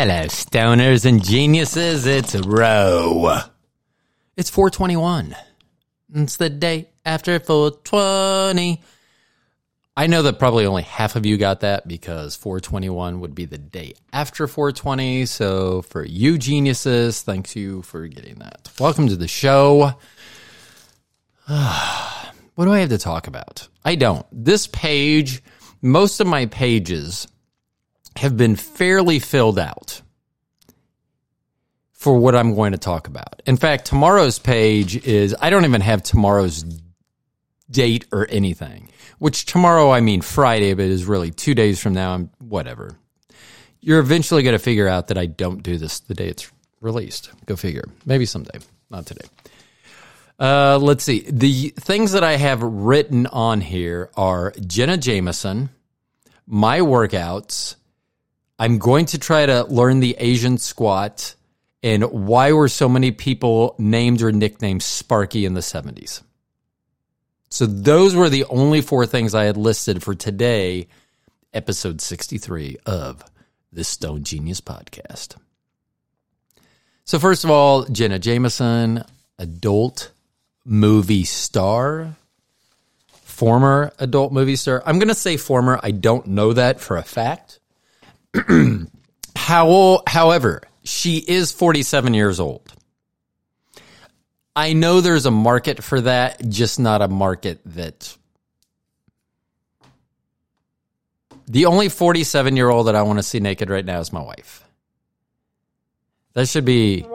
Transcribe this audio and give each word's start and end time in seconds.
Hello, 0.00 0.26
stoners 0.26 1.04
and 1.04 1.24
geniuses. 1.24 2.06
It's 2.06 2.36
Row. 2.36 3.40
It's 4.36 4.48
421. 4.48 5.34
It's 6.14 6.36
the 6.36 6.48
day 6.48 6.90
after 7.04 7.40
420. 7.40 8.80
I 9.96 10.06
know 10.06 10.22
that 10.22 10.38
probably 10.38 10.66
only 10.66 10.84
half 10.84 11.16
of 11.16 11.26
you 11.26 11.36
got 11.36 11.62
that 11.62 11.88
because 11.88 12.36
421 12.36 13.18
would 13.18 13.34
be 13.34 13.44
the 13.44 13.58
day 13.58 13.94
after 14.12 14.46
420. 14.46 15.26
So 15.26 15.82
for 15.82 16.04
you 16.04 16.38
geniuses, 16.38 17.22
thanks 17.22 17.56
you 17.56 17.82
for 17.82 18.06
getting 18.06 18.36
that. 18.36 18.70
Welcome 18.78 19.08
to 19.08 19.16
the 19.16 19.26
show. 19.26 19.94
what 21.48 22.64
do 22.64 22.72
I 22.72 22.78
have 22.78 22.90
to 22.90 22.98
talk 22.98 23.26
about? 23.26 23.66
I 23.84 23.96
don't. 23.96 24.24
This 24.30 24.68
page, 24.68 25.42
most 25.82 26.20
of 26.20 26.28
my 26.28 26.46
pages 26.46 27.26
have 28.18 28.36
been 28.36 28.56
fairly 28.56 29.18
filled 29.18 29.58
out 29.58 30.02
for 31.92 32.16
what 32.16 32.34
I'm 32.36 32.54
going 32.54 32.72
to 32.72 32.78
talk 32.78 33.08
about. 33.08 33.42
In 33.46 33.56
fact, 33.56 33.86
tomorrow's 33.86 34.38
page 34.38 34.96
is, 35.04 35.34
I 35.40 35.50
don't 35.50 35.64
even 35.64 35.80
have 35.80 36.02
tomorrow's 36.02 36.64
date 37.70 38.06
or 38.12 38.26
anything, 38.30 38.90
which 39.18 39.46
tomorrow, 39.46 39.90
I 39.90 40.00
mean 40.00 40.20
Friday, 40.20 40.74
but 40.74 40.86
is 40.86 41.06
really 41.06 41.30
two 41.30 41.54
days 41.54 41.80
from 41.80 41.94
now. 41.94 42.14
I'm 42.14 42.30
whatever. 42.38 42.96
You're 43.80 44.00
eventually 44.00 44.42
going 44.42 44.56
to 44.56 44.62
figure 44.62 44.88
out 44.88 45.08
that 45.08 45.18
I 45.18 45.26
don't 45.26 45.62
do 45.62 45.76
this 45.76 46.00
the 46.00 46.14
day 46.14 46.28
it's 46.28 46.50
released. 46.80 47.30
Go 47.46 47.56
figure. 47.56 47.84
Maybe 48.06 48.26
someday, 48.26 48.58
not 48.90 49.06
today. 49.06 49.28
Uh, 50.38 50.78
let's 50.80 51.02
see. 51.02 51.24
The 51.28 51.70
things 51.70 52.12
that 52.12 52.22
I 52.22 52.36
have 52.36 52.62
written 52.62 53.26
on 53.26 53.60
here 53.60 54.10
are 54.16 54.52
Jenna 54.64 54.96
Jameson, 54.96 55.70
my 56.46 56.78
workouts, 56.80 57.74
I'm 58.58 58.78
going 58.78 59.06
to 59.06 59.18
try 59.18 59.46
to 59.46 59.64
learn 59.64 60.00
the 60.00 60.16
Asian 60.18 60.58
squat 60.58 61.34
and 61.82 62.02
why 62.04 62.52
were 62.52 62.68
so 62.68 62.88
many 62.88 63.12
people 63.12 63.76
named 63.78 64.20
or 64.20 64.32
nicknamed 64.32 64.82
Sparky 64.82 65.44
in 65.44 65.54
the 65.54 65.60
70s. 65.60 66.22
So 67.50 67.66
those 67.66 68.14
were 68.14 68.28
the 68.28 68.44
only 68.44 68.80
four 68.80 69.06
things 69.06 69.34
I 69.34 69.44
had 69.44 69.56
listed 69.56 70.02
for 70.02 70.14
today, 70.14 70.88
episode 71.54 72.00
63 72.00 72.78
of 72.84 73.22
the 73.72 73.84
Stoned 73.84 74.26
Genius 74.26 74.60
podcast. 74.60 75.36
So 77.04 77.18
first 77.18 77.44
of 77.44 77.50
all, 77.50 77.84
Jenna 77.84 78.18
Jameson, 78.18 79.04
adult 79.38 80.10
movie 80.64 81.24
star, 81.24 82.16
former 83.12 83.92
adult 83.98 84.32
movie 84.32 84.56
star. 84.56 84.82
I'm 84.84 84.98
going 84.98 85.08
to 85.08 85.14
say 85.14 85.36
former. 85.36 85.80
I 85.82 85.92
don't 85.92 86.26
know 86.26 86.52
that 86.52 86.80
for 86.80 86.96
a 86.96 87.02
fact. 87.02 87.57
How, 89.36 90.02
however, 90.06 90.62
she 90.84 91.16
is 91.18 91.52
47 91.52 92.14
years 92.14 92.40
old. 92.40 92.72
I 94.54 94.72
know 94.72 95.00
there's 95.00 95.26
a 95.26 95.30
market 95.30 95.82
for 95.82 96.00
that, 96.00 96.48
just 96.48 96.80
not 96.80 97.00
a 97.00 97.08
market 97.08 97.60
that. 97.66 98.16
The 101.46 101.66
only 101.66 101.88
47 101.88 102.56
year 102.56 102.68
old 102.68 102.88
that 102.88 102.96
I 102.96 103.02
want 103.02 103.20
to 103.20 103.22
see 103.22 103.40
naked 103.40 103.70
right 103.70 103.84
now 103.84 104.00
is 104.00 104.12
my 104.12 104.20
wife. 104.20 104.64
That 106.34 106.48
should 106.48 106.64
be. 106.64 107.06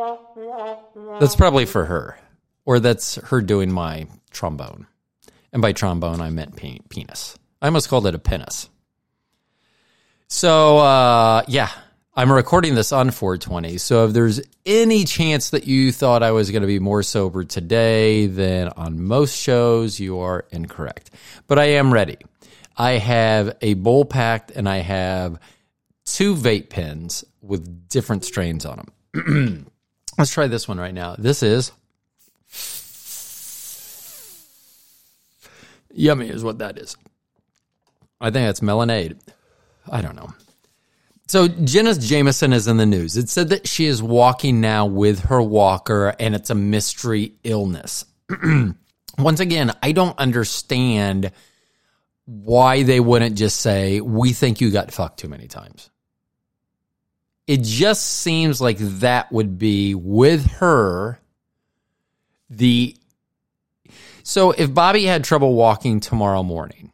That's 1.19 1.35
probably 1.35 1.65
for 1.65 1.85
her. 1.85 2.17
Or 2.65 2.79
that's 2.79 3.15
her 3.15 3.41
doing 3.41 3.71
my 3.71 4.07
trombone. 4.31 4.87
And 5.51 5.61
by 5.61 5.73
trombone, 5.73 6.21
I 6.21 6.29
meant 6.29 6.55
penis. 6.55 7.37
I 7.61 7.67
almost 7.67 7.89
called 7.89 8.07
it 8.07 8.15
a 8.15 8.19
penis. 8.19 8.69
So, 10.35 10.79
uh, 10.79 11.43
yeah, 11.47 11.69
I'm 12.15 12.31
recording 12.31 12.73
this 12.73 12.91
on 12.91 13.11
420. 13.11 13.77
So, 13.77 14.07
if 14.07 14.13
there's 14.13 14.41
any 14.65 15.03
chance 15.03 15.51
that 15.51 15.67
you 15.67 15.91
thought 15.91 16.23
I 16.23 16.31
was 16.31 16.49
going 16.49 16.63
to 16.63 16.67
be 16.67 16.79
more 16.79 17.03
sober 17.03 17.43
today 17.43 18.25
than 18.25 18.69
on 18.69 18.99
most 18.99 19.37
shows, 19.37 19.99
you 19.99 20.17
are 20.17 20.45
incorrect. 20.49 21.11
But 21.45 21.59
I 21.59 21.65
am 21.65 21.93
ready. 21.93 22.17
I 22.75 22.93
have 22.93 23.55
a 23.61 23.75
bowl 23.75 24.05
packed 24.05 24.49
and 24.49 24.67
I 24.67 24.77
have 24.77 25.39
two 26.03 26.33
vape 26.33 26.69
pens 26.69 27.23
with 27.43 27.87
different 27.87 28.25
strains 28.25 28.65
on 28.65 28.87
them. 29.13 29.67
Let's 30.17 30.31
try 30.31 30.47
this 30.47 30.67
one 30.67 30.79
right 30.79 30.95
now. 30.95 31.15
This 31.15 31.43
is 31.43 31.71
yummy, 35.93 36.29
is 36.29 36.43
what 36.43 36.57
that 36.57 36.79
is. 36.79 36.97
I 38.19 38.31
think 38.31 38.47
that's 38.47 38.61
melonade. 38.61 39.19
I 39.89 40.01
don't 40.01 40.15
know. 40.15 40.33
So 41.27 41.47
Jenna 41.47 41.95
Jameson 41.95 42.53
is 42.53 42.67
in 42.67 42.77
the 42.77 42.85
news. 42.85 43.17
It 43.17 43.29
said 43.29 43.49
that 43.49 43.67
she 43.67 43.85
is 43.85 44.03
walking 44.03 44.61
now 44.61 44.85
with 44.85 45.21
her 45.25 45.41
walker 45.41 46.13
and 46.19 46.35
it's 46.35 46.49
a 46.49 46.55
mystery 46.55 47.33
illness. 47.43 48.05
Once 49.17 49.39
again, 49.39 49.71
I 49.81 49.91
don't 49.91 50.17
understand 50.19 51.31
why 52.25 52.83
they 52.83 52.99
wouldn't 52.99 53.35
just 53.35 53.59
say, 53.59 54.01
We 54.01 54.33
think 54.33 54.61
you 54.61 54.71
got 54.71 54.91
fucked 54.91 55.19
too 55.19 55.27
many 55.27 55.47
times. 55.47 55.89
It 57.47 57.61
just 57.63 58.05
seems 58.05 58.61
like 58.61 58.77
that 58.79 59.31
would 59.31 59.57
be 59.57 59.95
with 59.95 60.45
her 60.53 61.19
the. 62.49 62.95
So 64.23 64.51
if 64.51 64.73
Bobby 64.73 65.03
had 65.03 65.25
trouble 65.25 65.53
walking 65.53 65.99
tomorrow 65.99 66.43
morning, 66.43 66.92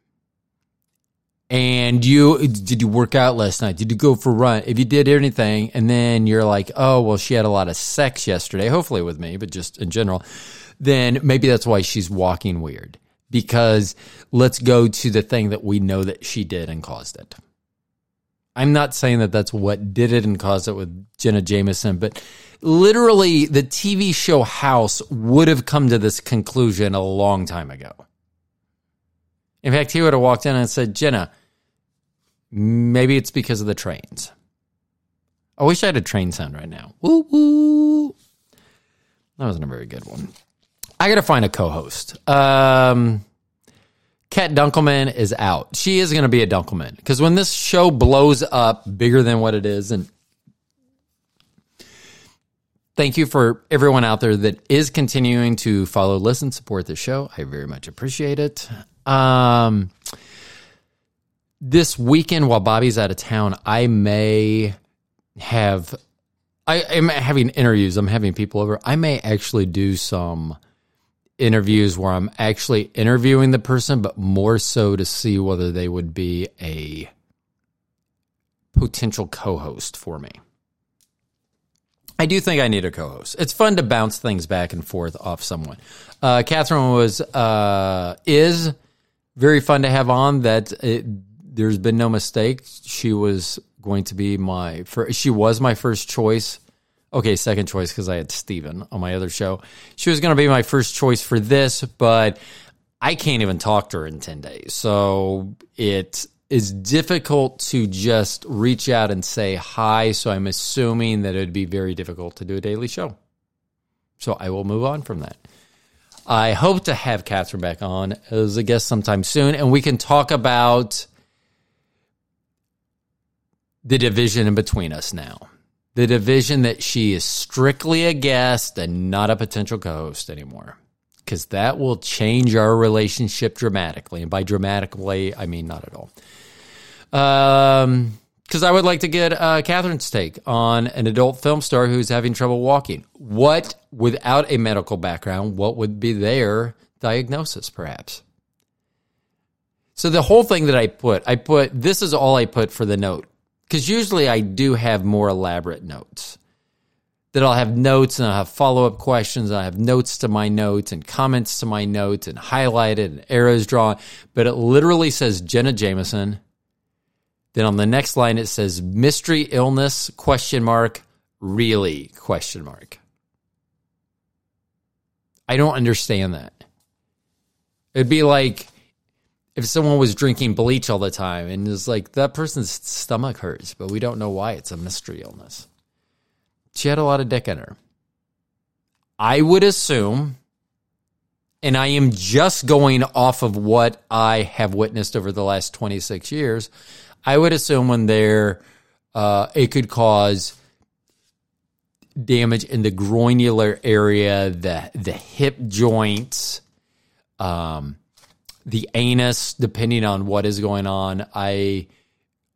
and 1.50 2.06
you 2.06 2.48
did 2.48 2.82
you 2.82 2.88
work 2.88 3.16
out 3.16 3.36
last 3.36 3.62
night? 3.62 3.78
Did 3.78 3.92
you 3.92 3.98
go 3.98 4.16
for 4.16 4.30
a 4.30 4.36
run? 4.36 4.64
If 4.66 4.78
you 4.78 4.86
did 4.86 5.08
anything 5.08 5.72
and 5.74 5.90
then 5.90 6.28
you're 6.28 6.46
like 6.46 6.72
oh 6.76 7.02
well 7.02 7.18
she 7.18 7.34
had 7.34 7.46
a 7.46 7.50
lot 7.50 7.68
of 7.68 7.76
sex 7.76 8.28
yesterday 8.28 8.68
hopefully 8.68 9.02
with 9.02 9.20
me 9.20 9.38
but 9.38 9.50
just 9.50 9.80
in 9.80 9.90
general 9.90 10.24
then 10.80 11.20
maybe 11.24 11.48
that's 11.48 11.68
why 11.68 11.82
she's 11.82 12.10
walking 12.10 12.62
weird. 12.62 13.00
Because 13.32 13.96
let's 14.32 14.60
go 14.60 14.88
to 14.88 15.12
the 15.12 15.22
thing 15.22 15.50
that 15.50 15.64
we 15.64 15.80
know 15.80 16.04
that 16.04 16.26
she 16.26 16.44
did 16.44 16.70
and 16.70 16.82
caused 16.82 17.18
it. 17.18 17.36
I'm 18.56 18.74
not 18.74 18.96
saying 18.96 19.20
that 19.20 19.32
that's 19.32 19.54
what 19.54 19.94
did 19.94 20.12
it 20.12 20.26
and 20.26 20.40
caused 20.40 20.68
it 20.68 20.74
with 20.74 21.06
jenna 21.18 21.42
jameson 21.42 21.98
but 21.98 22.22
literally 22.62 23.46
the 23.46 23.64
tv 23.64 24.14
show 24.14 24.44
house 24.44 25.02
would 25.10 25.48
have 25.48 25.66
come 25.66 25.90
to 25.90 25.98
this 25.98 26.20
conclusion 26.20 26.94
a 26.94 27.02
long 27.02 27.46
time 27.46 27.72
ago. 27.72 27.94
In 29.62 29.74
fact, 29.74 29.92
he 29.92 30.02
would 30.02 30.14
have 30.14 30.22
walked 30.22 30.46
in 30.46 30.56
and 30.56 30.70
said, 30.70 30.96
Jenna, 30.96 31.32
Maybe 32.52 33.18
it's 33.18 33.32
because 33.32 33.62
of 33.62 33.68
the 33.68 33.76
trains. 33.76 34.32
I 35.58 35.64
wish 35.64 35.84
I 35.84 35.88
had 35.88 35.98
a 35.98 36.02
train 36.02 36.32
sound 36.32 36.56
right 36.56 36.70
now. 36.70 36.94
Woo 37.02 37.26
woo. 37.30 38.16
That 39.38 39.46
wasn't 39.46 39.66
a 39.66 39.68
very 39.68 39.86
good 39.86 40.06
one. 40.06 40.30
I 41.00 41.10
got 41.10 41.16
to 41.16 41.22
find 41.22 41.46
a 41.46 41.50
co-host. 41.50 42.18
Um, 42.28 43.24
Kat 44.30 44.52
Dunkleman 44.52 45.14
is 45.14 45.34
out. 45.38 45.76
She 45.76 46.00
is 46.00 46.12
going 46.12 46.24
to 46.24 46.30
be 46.30 46.44
a 46.44 46.48
Dunkleman 46.48 46.96
because 46.98 47.22
when 47.22 47.36
this 47.36 47.52
show 47.52 47.90
blows 47.90 48.44
up 48.44 48.84
bigger 48.98 49.24
than 49.24 49.40
what 49.40 49.56
it 49.56 49.66
is, 49.66 49.92
and 49.92 50.10
thank 52.96 53.18
you 53.18 53.26
for 53.26 53.64
everyone 53.72 54.04
out 54.04 54.20
there 54.20 54.36
that 54.36 54.60
is 54.70 54.90
continuing 54.90 55.56
to 55.58 55.86
follow, 55.86 56.18
listen, 56.18 56.52
support 56.52 56.86
the 56.86 56.96
show. 56.96 57.30
I 57.38 57.44
very 57.44 57.66
much 57.66 57.88
appreciate 57.88 58.40
it. 58.40 58.70
Um, 59.06 59.90
this 61.62 61.98
weekend 61.98 62.48
while 62.48 62.60
Bobby's 62.60 62.98
out 62.98 63.12
of 63.12 63.18
town, 63.18 63.56
I 63.66 63.88
may 63.88 64.76
have 65.40 65.96
I 66.70 66.82
am 66.82 67.10
having 67.10 67.50
interviews. 67.50 67.98
I'm 67.98 68.06
having 68.06 68.34
people 68.34 68.62
over. 68.62 68.80
I 68.86 68.96
may 68.96 69.20
actually 69.20 69.66
do 69.66 69.96
some 69.96 70.56
interviews 71.40 71.98
where 71.98 72.12
I'm 72.12 72.30
actually 72.38 72.84
interviewing 72.94 73.50
the 73.50 73.58
person, 73.58 74.04
but 74.04 74.20
more 74.20 74.60
so 74.60 74.96
to 74.96 75.04
see 75.04 75.40
whether 75.40 75.72
they 75.72 75.88
would 75.88 76.14
be 76.14 76.48
a 76.62 77.10
potential 78.78 79.26
co-host 79.28 79.98
for 79.98 80.20
me. 80.20 80.30
I 82.20 82.28
do 82.28 82.40
think 82.40 82.62
I 82.62 82.68
need 82.68 82.86
a 82.86 82.92
co-host. 82.92 83.38
It's 83.40 83.54
fun 83.54 83.78
to 83.78 83.84
bounce 83.84 84.20
things 84.20 84.46
back 84.46 84.72
and 84.72 84.86
forth 84.86 85.18
off 85.20 85.42
someone. 85.42 85.78
Uh, 86.22 86.44
Catherine 86.46 86.92
was 86.92 87.20
uh, 87.20 88.16
is 88.28 88.74
very 89.38 89.62
fun 89.62 89.82
to 89.82 89.90
have 89.90 90.12
on. 90.12 90.42
That 90.42 90.72
it, 90.84 91.06
there's 91.60 91.78
been 91.78 91.98
no 91.98 92.10
mistake. 92.10 92.62
She 92.84 93.14
was 93.14 93.60
going 93.82 94.06
to 94.06 94.16
be 94.16 94.38
my 94.38 94.84
first, 94.84 95.20
she 95.20 95.30
was 95.30 95.62
my 95.62 95.76
first 95.76 96.10
choice. 96.10 96.60
Okay, 97.12 97.36
second 97.36 97.68
choice 97.68 97.92
because 97.92 98.08
I 98.08 98.16
had 98.16 98.32
Steven 98.32 98.86
on 98.92 99.02
my 99.02 99.16
other 99.16 99.30
show. 99.30 99.62
She 99.96 100.10
was 100.10 100.20
going 100.20 100.32
to 100.32 100.42
be 100.42 100.48
my 100.48 100.62
first 100.62 100.96
choice 100.96 101.22
for 101.22 101.40
this, 101.40 101.84
but 101.84 102.40
I 103.02 103.16
can't 103.16 103.42
even 103.42 103.58
talk 103.58 103.90
to 103.90 104.00
her 104.00 104.08
in 104.08 104.20
10 104.20 104.42
days. 104.42 104.74
So 104.74 105.56
it 105.76 106.28
is 106.50 106.72
difficult 106.72 107.60
to 107.60 107.88
just 107.88 108.46
reach 108.48 108.90
out 108.90 109.12
and 109.12 109.26
say 109.26 109.56
hi. 109.56 110.12
So 110.12 110.30
I'm 110.30 110.48
assuming 110.48 111.24
that 111.24 111.36
it 111.36 111.40
would 111.40 111.54
be 111.54 111.66
very 111.66 111.96
difficult 111.96 112.38
to 112.38 112.46
do 112.46 112.58
a 112.58 112.62
daily 112.62 112.88
show. 112.88 113.18
So 114.20 114.38
I 114.40 114.50
will 114.50 114.64
move 114.64 114.84
on 114.84 115.02
from 115.02 115.22
that. 115.22 115.38
I 116.28 116.54
hope 116.54 116.86
to 116.86 116.94
have 116.94 117.26
Catherine 117.26 117.62
back 117.62 117.82
on 117.82 118.14
as 118.30 118.58
a 118.58 118.64
guest 118.64 118.86
sometime 118.86 119.24
soon, 119.24 119.56
and 119.56 119.72
we 119.72 119.82
can 119.82 119.98
talk 119.98 120.30
about 120.30 121.08
the 123.84 123.98
division 123.98 124.48
in 124.48 124.56
between 124.56 124.94
us 124.94 125.14
now. 125.14 125.38
the 125.96 126.08
division 126.08 126.62
that 126.62 126.82
she 126.84 127.14
is 127.14 127.24
strictly 127.24 128.06
a 128.06 128.14
guest 128.14 128.78
and 128.78 129.10
not 129.12 129.30
a 129.30 129.36
potential 129.36 129.78
co-host 129.78 130.30
anymore 130.30 130.78
because 131.18 131.46
that 131.48 131.78
will 131.78 131.98
change 131.98 132.56
our 132.56 132.76
relationship 132.76 133.58
dramatically 133.58 134.22
and 134.22 134.32
by 134.32 134.44
dramatically 134.44 135.36
i 135.36 135.46
mean 135.46 135.68
not 135.68 135.84
at 135.84 135.94
all 135.96 136.10
um 137.12 138.14
because 138.50 138.64
I 138.64 138.72
would 138.72 138.84
like 138.84 139.02
to 139.02 139.08
get 139.08 139.32
uh, 139.32 139.62
Catherine's 139.62 140.10
take 140.10 140.40
on 140.48 140.88
an 140.88 141.06
adult 141.06 141.40
film 141.40 141.62
star 141.62 141.86
who's 141.86 142.10
having 142.10 142.34
trouble 142.34 142.62
walking. 142.62 143.06
What, 143.14 143.76
without 143.92 144.52
a 144.52 144.58
medical 144.58 144.98
background, 144.98 145.56
what 145.56 145.78
would 145.78 146.00
be 146.00 146.14
their 146.14 146.76
diagnosis, 147.00 147.70
perhaps? 147.70 148.24
So 149.94 150.10
the 150.10 150.24
whole 150.24 150.44
thing 150.44 150.66
that 150.66 150.76
I 150.76 150.88
put, 150.88 151.22
I 151.28 151.36
put, 151.36 151.80
this 151.80 152.02
is 152.02 152.16
all 152.16 152.38
I 152.38 152.46
put 152.46 152.72
for 152.72 152.86
the 152.86 152.98
note. 152.98 153.28
Because 153.70 153.88
usually 153.88 154.28
I 154.28 154.40
do 154.42 154.74
have 154.74 155.06
more 155.06 155.30
elaborate 155.30 155.84
notes. 155.84 156.38
That 157.34 157.44
I'll 157.44 157.54
have 157.54 157.78
notes 157.78 158.18
and 158.18 158.28
I'll 158.28 158.38
have 158.38 158.50
follow 158.50 158.88
up 158.88 158.98
questions. 158.98 159.52
I 159.52 159.64
have 159.64 159.78
notes 159.78 160.18
to 160.20 160.28
my 160.28 160.50
notes 160.50 160.92
and 160.92 161.06
comments 161.06 161.60
to 161.60 161.68
my 161.68 161.86
notes 161.86 162.28
and 162.28 162.36
highlighted 162.36 163.06
and 163.06 163.26
arrows 163.30 163.68
drawn. 163.68 164.00
But 164.34 164.48
it 164.48 164.54
literally 164.54 165.12
says 165.12 165.40
Jenna 165.42 165.72
Jameson 165.72 166.40
then 167.54 167.66
on 167.66 167.78
the 167.78 167.86
next 167.86 168.16
line 168.16 168.38
it 168.38 168.48
says 168.48 168.82
mystery 168.82 169.42
illness 169.42 170.12
question 170.16 170.64
mark 170.64 171.02
really 171.40 172.12
question 172.18 172.64
mark. 172.64 173.00
I 175.48 175.58
don't 175.58 175.74
understand 175.74 176.36
that. 176.36 176.54
It'd 177.94 178.10
be 178.10 178.24
like 178.24 178.68
if 179.60 179.66
someone 179.66 179.98
was 179.98 180.16
drinking 180.16 180.54
bleach 180.54 180.90
all 180.90 181.00
the 181.00 181.12
time 181.12 181.50
and 181.50 181.68
it's 181.68 181.88
like 181.88 182.14
that 182.14 182.34
person's 182.34 182.72
stomach 182.72 183.38
hurts, 183.38 183.74
but 183.74 183.92
we 183.92 184.00
don't 184.00 184.18
know 184.18 184.30
why 184.30 184.54
it's 184.54 184.72
a 184.72 184.78
mystery 184.78 185.22
illness. 185.22 185.68
She 186.76 186.88
had 186.88 186.98
a 186.98 187.04
lot 187.04 187.20
of 187.20 187.28
dick 187.28 187.50
in 187.50 187.58
her. 187.58 187.76
I 189.20 189.42
would 189.42 189.66
assume, 189.66 190.38
and 191.62 191.76
I 191.76 191.88
am 191.88 192.12
just 192.12 192.66
going 192.66 193.04
off 193.04 193.44
of 193.44 193.58
what 193.58 194.02
I 194.10 194.44
have 194.44 194.74
witnessed 194.74 195.18
over 195.18 195.34
the 195.34 195.44
last 195.44 195.74
26 195.74 196.32
years, 196.32 196.70
I 197.26 197.38
would 197.38 197.52
assume 197.52 197.90
when 197.90 198.06
they're, 198.06 198.62
uh, 199.14 199.48
it 199.56 199.72
could 199.72 199.90
cause 199.90 200.56
damage 202.26 202.64
in 202.64 202.82
the 202.82 202.92
groinular 202.92 203.78
area, 203.84 204.50
the 204.50 204.90
the 204.96 205.12
hip 205.12 205.58
joints, 205.68 206.62
um, 207.40 207.98
the 208.70 208.90
anus, 208.94 209.54
depending 209.54 210.04
on 210.06 210.26
what 210.26 210.46
is 210.46 210.60
going 210.60 210.88
on. 210.88 211.26
I 211.34 211.88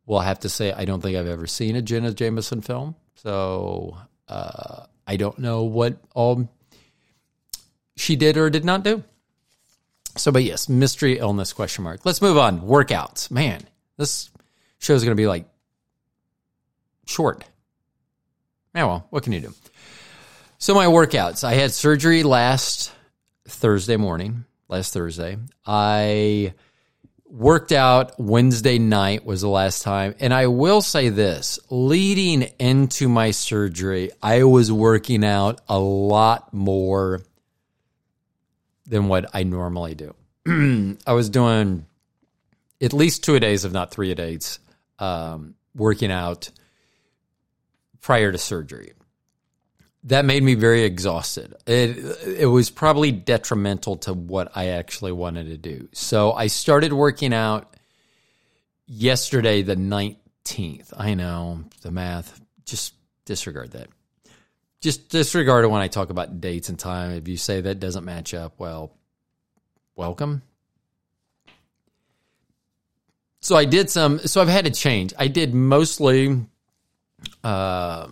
will 0.06 0.20
have 0.20 0.40
to 0.40 0.48
say 0.48 0.72
I 0.72 0.84
don't 0.84 1.00
think 1.00 1.16
I've 1.16 1.26
ever 1.26 1.46
seen 1.46 1.76
a 1.76 1.82
Jenna 1.82 2.12
Jameson 2.12 2.60
film, 2.60 2.94
so 3.14 3.98
uh, 4.28 4.86
I 5.06 5.16
don't 5.16 5.38
know 5.38 5.64
what 5.64 5.96
all 6.14 6.48
she 7.96 8.16
did 8.16 8.36
or 8.36 8.50
did 8.50 8.64
not 8.64 8.82
do. 8.82 9.02
So, 10.16 10.30
but 10.30 10.44
yes, 10.44 10.68
mystery 10.68 11.18
illness 11.18 11.52
question 11.52 11.84
mark. 11.84 12.04
Let's 12.04 12.22
move 12.22 12.38
on. 12.38 12.60
Workouts, 12.60 13.30
man. 13.30 13.60
This 13.96 14.30
show 14.78 14.94
is 14.94 15.02
going 15.02 15.16
to 15.16 15.20
be 15.20 15.26
like 15.26 15.46
short. 17.06 17.44
Yeah, 18.74 18.84
well, 18.84 19.06
what 19.10 19.22
can 19.22 19.32
you 19.32 19.40
do? 19.40 19.54
So 20.58 20.74
my 20.74 20.86
workouts. 20.86 21.44
I 21.44 21.54
had 21.54 21.72
surgery 21.72 22.22
last 22.22 22.92
Thursday 23.46 23.96
morning, 23.96 24.44
last 24.74 24.92
Thursday. 24.92 25.36
I 25.64 26.52
worked 27.26 27.70
out 27.70 28.18
Wednesday 28.18 28.80
night 28.80 29.24
was 29.24 29.40
the 29.40 29.48
last 29.48 29.82
time. 29.82 30.16
And 30.18 30.34
I 30.34 30.48
will 30.48 30.82
say 30.82 31.10
this, 31.10 31.60
leading 31.70 32.42
into 32.58 33.08
my 33.08 33.30
surgery, 33.30 34.10
I 34.20 34.42
was 34.42 34.72
working 34.72 35.24
out 35.24 35.60
a 35.68 35.78
lot 35.78 36.52
more 36.52 37.22
than 38.84 39.06
what 39.06 39.26
I 39.32 39.44
normally 39.44 39.94
do. 39.94 40.14
I 41.06 41.12
was 41.12 41.30
doing 41.30 41.86
at 42.80 42.92
least 42.92 43.22
two 43.22 43.36
a 43.36 43.40
days, 43.40 43.64
if 43.64 43.70
not 43.70 43.92
three 43.92 44.10
a 44.10 44.16
days, 44.16 44.58
um, 44.98 45.54
working 45.76 46.10
out 46.10 46.50
prior 48.00 48.32
to 48.32 48.38
surgery. 48.38 48.92
That 50.04 50.24
made 50.24 50.42
me 50.42 50.54
very 50.54 50.82
exhausted. 50.82 51.54
It 51.66 51.96
it 52.26 52.46
was 52.46 52.70
probably 52.70 53.10
detrimental 53.10 53.96
to 53.98 54.12
what 54.12 54.52
I 54.54 54.68
actually 54.68 55.12
wanted 55.12 55.46
to 55.46 55.56
do. 55.56 55.88
So 55.92 56.32
I 56.32 56.48
started 56.48 56.92
working 56.92 57.32
out 57.32 57.74
yesterday, 58.86 59.62
the 59.62 59.76
nineteenth. 59.76 60.92
I 60.96 61.14
know 61.14 61.64
the 61.82 61.90
math. 61.90 62.40
Just 62.66 62.94
disregard 63.24 63.72
that. 63.72 63.88
Just 64.80 65.08
disregard 65.08 65.64
it 65.64 65.68
when 65.68 65.80
I 65.80 65.88
talk 65.88 66.10
about 66.10 66.40
dates 66.40 66.68
and 66.68 66.78
time. 66.78 67.12
If 67.12 67.26
you 67.26 67.38
say 67.38 67.62
that 67.62 67.80
doesn't 67.80 68.04
match 68.04 68.34
up, 68.34 68.54
well, 68.58 68.92
welcome 69.96 70.42
so 73.44 73.56
I 73.56 73.66
did 73.66 73.90
some. 73.90 74.20
So 74.20 74.40
I've 74.40 74.48
had 74.48 74.64
to 74.64 74.70
change. 74.70 75.12
I 75.18 75.28
did 75.28 75.54
mostly. 75.54 76.46
Uh, 77.42 78.08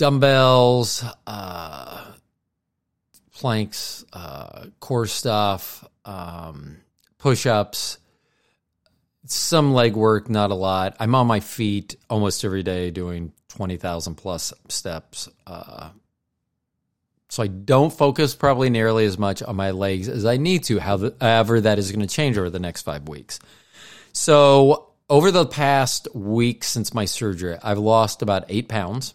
dumbbells, 0.00 1.04
uh, 1.26 2.04
planks, 3.34 4.02
uh, 4.14 4.64
core 4.80 5.04
stuff, 5.04 5.86
um, 6.06 6.78
push 7.18 7.44
ups, 7.44 7.98
some 9.26 9.74
leg 9.74 9.94
work, 9.94 10.30
not 10.30 10.50
a 10.50 10.54
lot. 10.54 10.96
I'm 10.98 11.14
on 11.14 11.26
my 11.26 11.40
feet 11.40 11.96
almost 12.08 12.46
every 12.46 12.62
day 12.62 12.90
doing 12.90 13.34
20,000 13.48 14.14
plus 14.14 14.54
steps. 14.68 15.28
Uh, 15.46 15.90
so 17.28 17.42
I 17.42 17.48
don't 17.48 17.92
focus 17.92 18.34
probably 18.34 18.70
nearly 18.70 19.04
as 19.04 19.18
much 19.18 19.42
on 19.42 19.54
my 19.54 19.72
legs 19.72 20.08
as 20.08 20.24
I 20.24 20.38
need 20.38 20.64
to. 20.64 20.78
However, 20.78 21.60
that 21.60 21.78
is 21.78 21.92
going 21.92 22.00
to 22.00 22.12
change 22.12 22.38
over 22.38 22.48
the 22.48 22.58
next 22.58 22.82
five 22.82 23.06
weeks. 23.06 23.38
So 24.14 24.92
over 25.10 25.30
the 25.30 25.44
past 25.44 26.08
week 26.14 26.64
since 26.64 26.94
my 26.94 27.04
surgery, 27.04 27.58
I've 27.62 27.78
lost 27.78 28.22
about 28.22 28.46
eight 28.48 28.66
pounds, 28.66 29.12